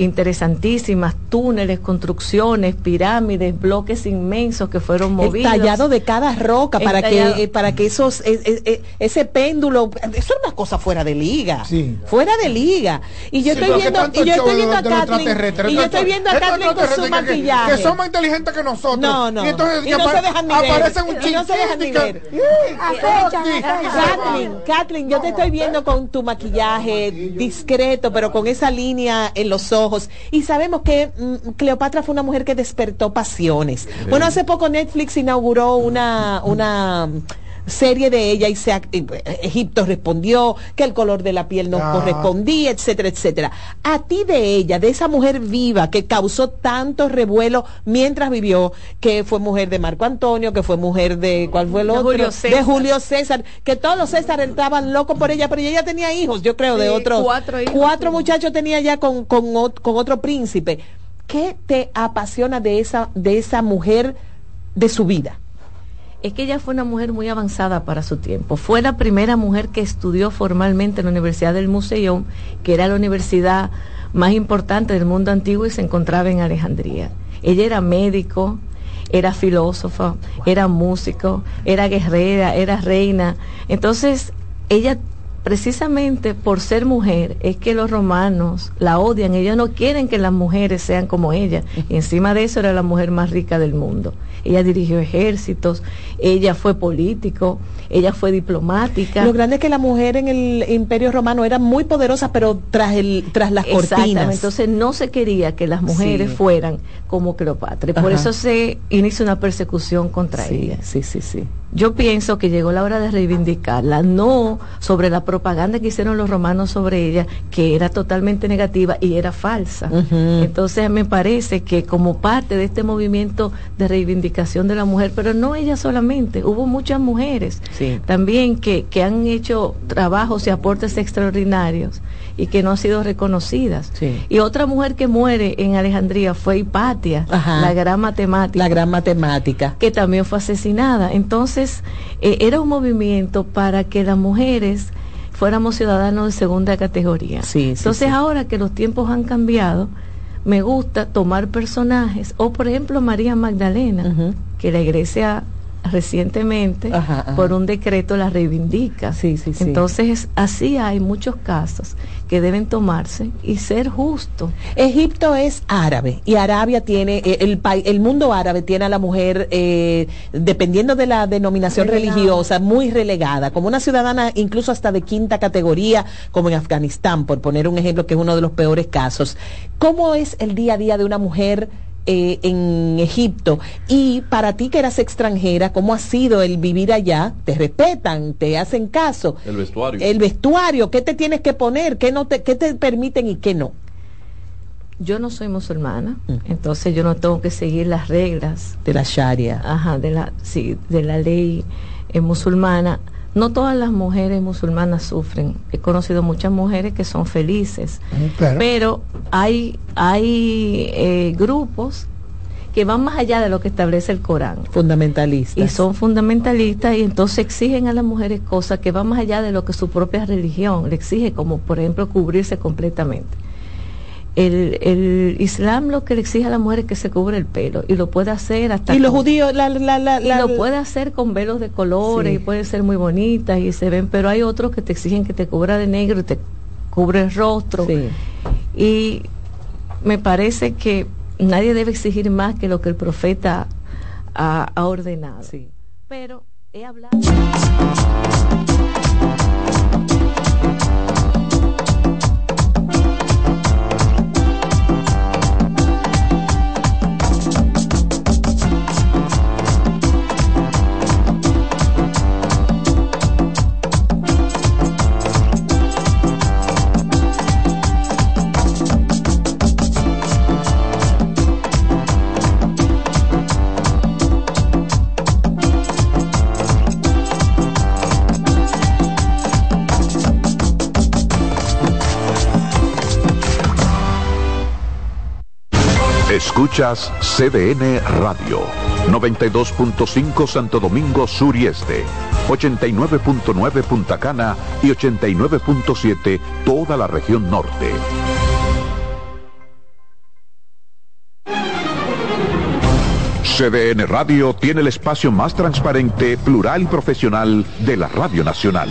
[0.00, 5.52] interesantísimas, túneles, construcciones, pirámides, bloques inmensos que fueron movidos.
[5.52, 10.16] tallado de cada roca para que, eh, para que esos, eh, eh, ese péndulo, eso
[10.16, 11.66] es una cosa fuera de liga.
[12.06, 13.02] Fuera de liga.
[13.30, 15.38] Y yo estoy viendo, y yo estoy viendo a Kathleen,
[15.68, 17.76] y yo estoy viendo a Kathleen con su maquillaje.
[17.76, 19.00] Que, son más inteligentes que nosotros.
[19.00, 19.44] No, no.
[19.44, 22.22] Y entonces y no se dejan ni aparecen un y no se dejan ni ver.
[23.30, 29.50] Kathleen, Kathleen, yo te estoy viendo con tu maquillaje discreto, pero con esa línea en
[29.50, 29.89] los ojos
[30.30, 33.88] y sabemos que mm, Cleopatra fue una mujer que despertó pasiones.
[34.08, 37.08] Bueno, hace poco Netflix inauguró una, una
[37.70, 38.78] serie de ella y se,
[39.42, 41.92] Egipto respondió que el color de la piel no ah.
[41.92, 43.52] correspondía, etcétera, etcétera.
[43.82, 49.24] A ti de ella, de esa mujer viva que causó tanto revuelo mientras vivió, que
[49.24, 52.30] fue mujer de Marco Antonio, que fue mujer de, ¿cuál fue el otro?
[52.42, 56.42] De Julio César, que todos los César estaban locos por ella, pero ella tenía hijos,
[56.42, 57.22] yo creo, de otros.
[57.22, 60.80] Cuatro, hijos, cuatro muchachos tenía ya con, con, con otro príncipe.
[61.26, 64.16] ¿Qué te apasiona de esa, de esa mujer
[64.74, 65.38] de su vida?
[66.22, 68.56] Es que ella fue una mujer muy avanzada para su tiempo.
[68.56, 72.24] Fue la primera mujer que estudió formalmente en la Universidad del Museo,
[72.62, 73.70] que era la universidad
[74.12, 77.10] más importante del mundo antiguo y se encontraba en Alejandría.
[77.42, 78.58] Ella era médico,
[79.12, 80.14] era filósofa,
[80.44, 83.36] era músico, era guerrera, era reina.
[83.68, 84.32] Entonces,
[84.68, 84.98] ella
[85.42, 90.32] precisamente por ser mujer es que los romanos la odian, ellos no quieren que las
[90.32, 91.62] mujeres sean como ella.
[91.88, 94.14] Y encima de eso era la mujer más rica del mundo
[94.44, 95.82] ella dirigió ejércitos,
[96.18, 99.24] ella fue político, ella fue diplomática.
[99.24, 102.94] Lo grande es que la mujer en el Imperio Romano era muy poderosa, pero tras
[102.94, 104.34] el tras las cortinas.
[104.34, 106.78] Entonces no se quería que las mujeres fueran
[107.10, 107.92] como Cleopatra.
[108.00, 110.78] por eso se inicia una persecución contra ella.
[110.80, 111.44] Sí, sí, sí.
[111.72, 116.30] Yo pienso que llegó la hora de reivindicarla, no sobre la propaganda que hicieron los
[116.30, 119.90] romanos sobre ella, que era totalmente negativa y era falsa.
[120.10, 125.34] Entonces me parece que como parte de este movimiento de reivindicación de la mujer, pero
[125.34, 127.60] no ella solamente, hubo muchas mujeres
[128.06, 132.02] también que, que han hecho trabajos y aportes extraordinarios
[132.36, 133.92] y que no han sido reconocidas.
[134.28, 136.58] Y otra mujer que muere en Alejandría fue
[137.60, 138.58] La gran matemática.
[138.58, 139.74] La gran matemática.
[139.78, 141.12] Que también fue asesinada.
[141.12, 141.82] Entonces,
[142.20, 144.88] eh, era un movimiento para que las mujeres
[145.32, 147.40] fuéramos ciudadanos de segunda categoría.
[147.54, 149.88] Entonces ahora que los tiempos han cambiado,
[150.44, 155.44] me gusta tomar personajes, o por ejemplo María Magdalena, que la iglesia
[155.84, 156.90] recientemente
[157.36, 159.12] por un decreto la reivindica.
[159.12, 161.96] Sí, sí, Entonces, así hay muchos casos
[162.28, 164.50] que deben tomarse y ser justos.
[164.76, 169.48] Egipto es árabe y Arabia tiene, eh, el, el mundo árabe tiene a la mujer,
[169.50, 175.38] eh, dependiendo de la denominación religiosa, muy relegada, como una ciudadana incluso hasta de quinta
[175.38, 179.36] categoría, como en Afganistán, por poner un ejemplo que es uno de los peores casos.
[179.78, 181.68] ¿Cómo es el día a día de una mujer?
[182.06, 183.60] Eh, en Egipto.
[183.86, 187.34] Y para ti que eras extranjera, ¿cómo ha sido el vivir allá?
[187.44, 188.32] ¿Te respetan?
[188.32, 189.36] ¿Te hacen caso?
[189.44, 190.00] El vestuario.
[190.00, 191.98] El vestuario, ¿qué te tienes que poner?
[191.98, 193.72] ¿Qué, no te, qué te permiten y qué no?
[194.98, 198.76] Yo no soy musulmana, entonces yo no tengo que seguir las reglas.
[198.84, 199.60] De la Sharia.
[199.64, 201.64] Ajá, de la, sí, de la ley
[202.10, 203.00] eh, musulmana
[203.34, 205.54] no todas las mujeres musulmanas sufren.
[205.72, 212.06] He conocido muchas mujeres que son felices, mm, pero hay, hay eh, grupos
[212.74, 214.58] que van más allá de lo que establece el Corán.
[214.70, 215.64] Fundamentalistas.
[215.64, 219.50] Y son fundamentalistas y entonces exigen a las mujeres cosas que van más allá de
[219.50, 223.36] lo que su propia religión le exige, como por ejemplo cubrirse completamente
[224.36, 227.46] el, el, Islam lo que le exige a la mujer es que se cubre el
[227.46, 231.58] pelo y lo puede hacer hasta y los judíos la, lo puede hacer con velos
[231.58, 234.92] de colores y puede ser muy bonitas y se ven pero hay otros que te
[234.92, 236.38] exigen que te cubra de negro y te
[236.90, 237.86] cubre el rostro.
[238.76, 239.22] Y
[240.04, 241.06] me parece que
[241.38, 243.66] nadie debe exigir más que lo que el profeta
[244.34, 245.42] ha, ha ordenado.
[246.08, 247.18] Pero he hablado
[286.60, 288.60] Escuchas CDN Radio,
[289.08, 292.04] 92.5 Santo Domingo Sur y Este,
[292.48, 297.90] 89.9 Punta Cana y 89.7 toda la región norte.
[303.42, 308.90] CDN Radio tiene el espacio más transparente, plural y profesional de la Radio Nacional.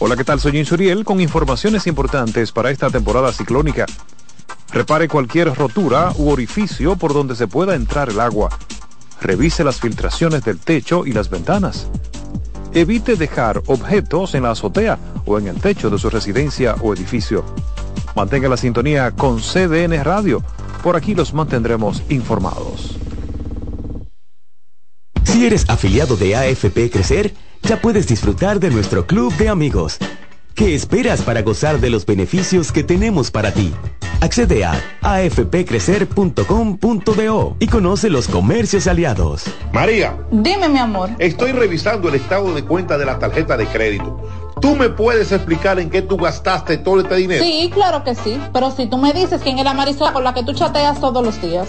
[0.00, 0.38] Hola, ¿qué tal?
[0.38, 3.84] Soy Insuriel con informaciones importantes para esta temporada ciclónica.
[4.70, 8.48] Repare cualquier rotura u orificio por donde se pueda entrar el agua.
[9.20, 11.88] Revise las filtraciones del techo y las ventanas.
[12.74, 17.44] Evite dejar objetos en la azotea o en el techo de su residencia o edificio.
[18.14, 20.44] Mantenga la sintonía con CDN Radio.
[20.80, 22.96] Por aquí los mantendremos informados.
[25.24, 29.98] Si eres afiliado de AFP Crecer, ya puedes disfrutar de nuestro club de amigos.
[30.54, 33.72] ¿Qué esperas para gozar de los beneficios que tenemos para ti?
[34.20, 39.44] Accede a afpcrecer.com.do y conoce los comercios aliados.
[39.72, 40.16] María.
[40.32, 41.10] Dime, mi amor.
[41.20, 44.20] Estoy revisando el estado de cuenta de la tarjeta de crédito.
[44.60, 47.44] ¿Tú me puedes explicar en qué tú gastaste todo este dinero?
[47.44, 48.40] Sí, claro que sí.
[48.52, 51.24] Pero si tú me dices quién es la Marisol con la que tú chateas todos
[51.24, 51.68] los días.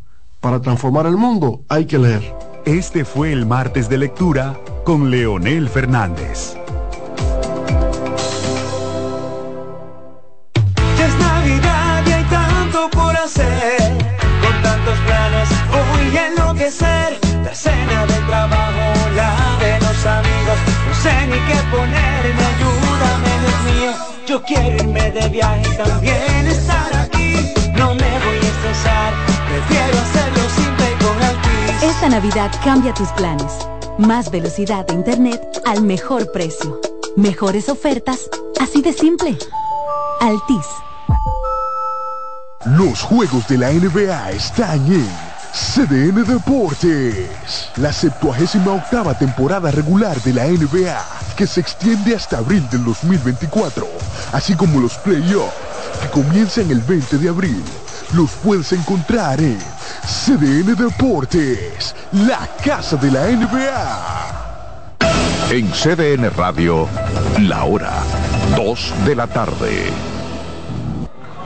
[0.41, 2.35] Para transformar el mundo hay que leer.
[2.65, 6.55] Este fue el martes de lectura con Leonel Fernández.
[10.97, 13.77] Ya es Navidad y hay tanto por hacer.
[14.41, 17.19] Con tantos planes voy a enloquecer.
[17.43, 20.57] La cena del trabajo, la de los amigos.
[20.87, 23.91] No sé ni qué ponerme, ayúdame, Dios mío.
[24.25, 26.30] Yo quiero irme de viaje también
[32.01, 33.53] Esta Navidad cambia tus planes.
[33.99, 36.81] Más velocidad de Internet al mejor precio.
[37.15, 38.27] Mejores ofertas,
[38.59, 39.37] así de simple.
[40.19, 40.65] Altis.
[42.65, 45.07] Los juegos de la NBA están en
[45.53, 47.69] CDN Deportes.
[47.75, 53.87] La 78 octava temporada regular de la NBA, que se extiende hasta abril del 2024,
[54.31, 55.53] así como los playoffs,
[56.01, 57.63] que comienzan el 20 de abril.
[58.13, 59.57] Los puedes encontrar en
[60.05, 64.97] CDN Deportes, la casa de la NBA.
[65.49, 66.89] En CDN Radio,
[67.39, 68.03] la hora
[68.57, 69.85] 2 de la tarde.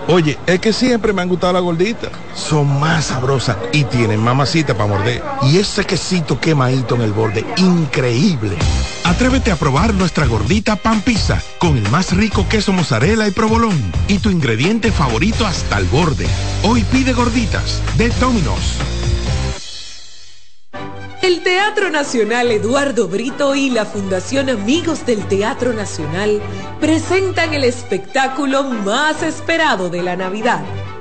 [0.08, 2.10] Oye, es que siempre me han gustado las gorditas.
[2.34, 5.22] Son más sabrosas y tienen mamacita para morder.
[5.44, 8.58] Y ese quesito quemadito en el borde, increíble.
[9.06, 13.80] Atrévete a probar nuestra gordita pan pizza con el más rico queso mozzarella y provolón
[14.08, 16.26] y tu ingrediente favorito hasta el borde.
[16.64, 18.80] Hoy pide gorditas de Domino's.
[21.22, 26.42] El Teatro Nacional Eduardo Brito y la Fundación Amigos del Teatro Nacional
[26.80, 30.64] presentan el espectáculo más esperado de la Navidad.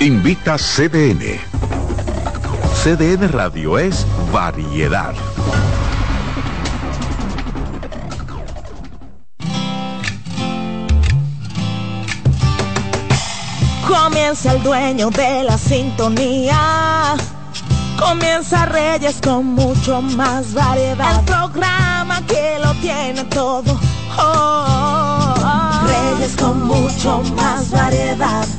[0.00, 1.40] Invita CDN.
[2.74, 5.14] CDN Radio es variedad.
[13.86, 17.16] Comienza el dueño de la sintonía.
[17.98, 21.20] Comienza Reyes con mucho más variedad.
[21.20, 23.80] El programa que lo tiene todo.
[24.18, 25.86] Oh, oh, oh.
[25.86, 28.47] Reyes con mucho más variedad.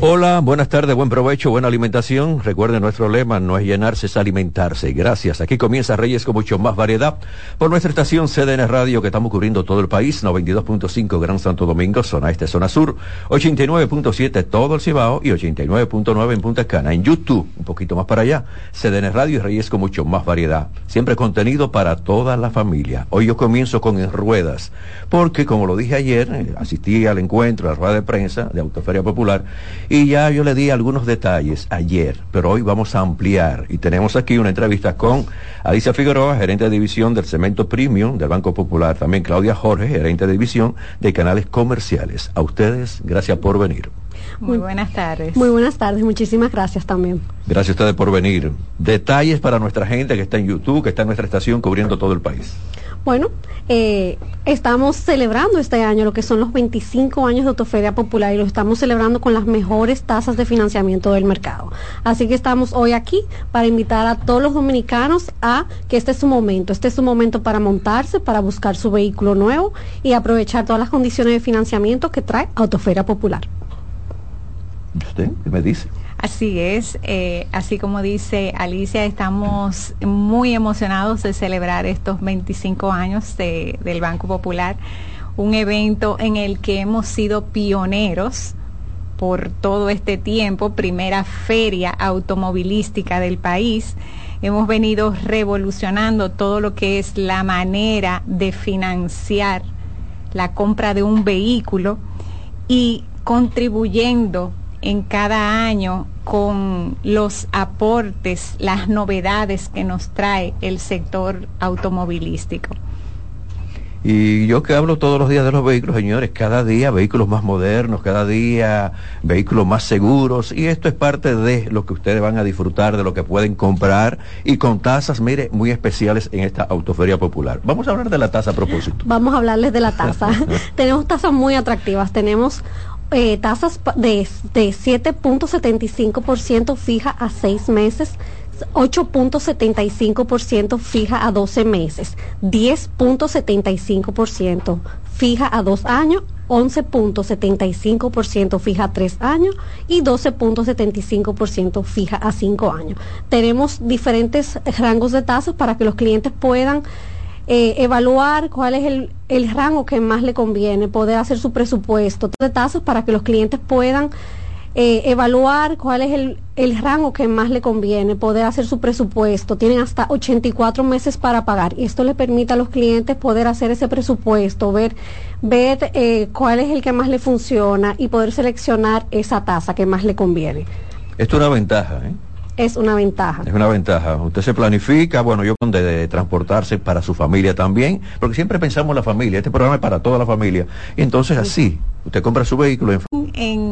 [0.00, 2.40] Hola, buenas tardes, buen provecho, buena alimentación.
[2.44, 4.92] Recuerden nuestro lema, no es llenarse, es alimentarse.
[4.92, 5.40] Gracias.
[5.40, 7.16] Aquí comienza Reyes con mucho más variedad
[7.58, 12.04] por nuestra estación CDN Radio que estamos cubriendo todo el país, 92.5 Gran Santo Domingo,
[12.04, 12.94] zona este, zona sur,
[13.30, 16.94] 89.7 todo el Cibao y 89.9 en Punta Cana.
[16.94, 20.68] En YouTube, un poquito más para allá, CDN Radio y Reyes con mucho más variedad.
[20.86, 23.08] Siempre contenido para toda la familia.
[23.10, 24.70] Hoy yo comienzo con En Ruedas,
[25.08, 28.60] porque como lo dije ayer, eh, asistí al encuentro, a la rueda de prensa de
[28.60, 29.42] Autoferia Popular
[29.88, 34.16] y ya yo le di algunos detalles ayer, pero hoy vamos a ampliar y tenemos
[34.16, 35.26] aquí una entrevista con
[35.64, 40.26] Alicia Figueroa, gerente de división del Cemento Premium del Banco Popular, también Claudia Jorge, gerente
[40.26, 42.30] de división de canales comerciales.
[42.34, 43.90] A ustedes, gracias por venir.
[44.40, 45.36] Muy buenas tardes.
[45.36, 47.20] Muy buenas tardes, muchísimas gracias también.
[47.46, 48.52] Gracias a ustedes por venir.
[48.78, 52.12] Detalles para nuestra gente que está en YouTube, que está en nuestra estación cubriendo todo
[52.12, 52.54] el país.
[53.08, 53.28] Bueno,
[53.70, 58.36] eh, estamos celebrando este año lo que son los 25 años de Autoferia Popular y
[58.36, 61.72] lo estamos celebrando con las mejores tasas de financiamiento del mercado.
[62.04, 66.18] Así que estamos hoy aquí para invitar a todos los dominicanos a que este es
[66.18, 70.66] su momento, este es su momento para montarse, para buscar su vehículo nuevo y aprovechar
[70.66, 73.40] todas las condiciones de financiamiento que trae Autoferia Popular.
[74.94, 75.88] ¿Usted me dice?
[76.18, 83.36] Así es, eh, así como dice Alicia, estamos muy emocionados de celebrar estos 25 años
[83.36, 84.76] de, del Banco Popular,
[85.36, 88.56] un evento en el que hemos sido pioneros
[89.16, 93.94] por todo este tiempo, primera feria automovilística del país.
[94.42, 99.62] Hemos venido revolucionando todo lo que es la manera de financiar
[100.32, 101.98] la compra de un vehículo
[102.66, 104.52] y contribuyendo
[104.82, 112.74] en cada año con los aportes, las novedades que nos trae el sector automovilístico.
[114.04, 117.42] Y yo que hablo todos los días de los vehículos, señores, cada día vehículos más
[117.42, 122.38] modernos, cada día vehículos más seguros, y esto es parte de lo que ustedes van
[122.38, 126.62] a disfrutar, de lo que pueden comprar, y con tasas, mire, muy especiales en esta
[126.62, 127.60] autoferia popular.
[127.64, 129.04] Vamos a hablar de la tasa a propósito.
[129.04, 130.30] Vamos a hablarles de la tasa.
[130.76, 132.62] tenemos tasas muy atractivas, tenemos
[133.10, 138.12] eh, tasas de, de 7.75% fija a seis meses,
[138.74, 144.78] 8.75% fija a 12 meses, 10.75%
[145.18, 149.54] fija a dos años, 11.75% fija a tres años
[149.86, 152.98] y 12.75% fija a cinco años.
[153.28, 156.84] Tenemos diferentes rangos de tasas para que los clientes puedan
[157.48, 162.30] eh, evaluar cuál es el, el rango que más le conviene, poder hacer su presupuesto
[162.38, 164.10] de tasas para que los clientes puedan
[164.74, 169.56] eh, evaluar cuál es el, el rango que más le conviene, poder hacer su presupuesto.
[169.56, 173.70] Tienen hasta 84 meses para pagar y esto le permite a los clientes poder hacer
[173.70, 174.94] ese presupuesto, ver,
[175.40, 179.86] ver eh, cuál es el que más le funciona y poder seleccionar esa tasa que
[179.86, 180.66] más le conviene.
[181.16, 182.12] Esto es una ventaja, ¿eh?
[182.58, 183.44] Es una ventaja.
[183.46, 184.16] Es una ventaja.
[184.16, 188.90] Usted se planifica, bueno, yo de, de transportarse para su familia también, porque siempre pensamos
[188.90, 189.38] en la familia.
[189.38, 190.66] Este programa es para toda la familia.
[190.96, 193.00] Y entonces así, usted compra su vehículo en
[193.34, 193.66] En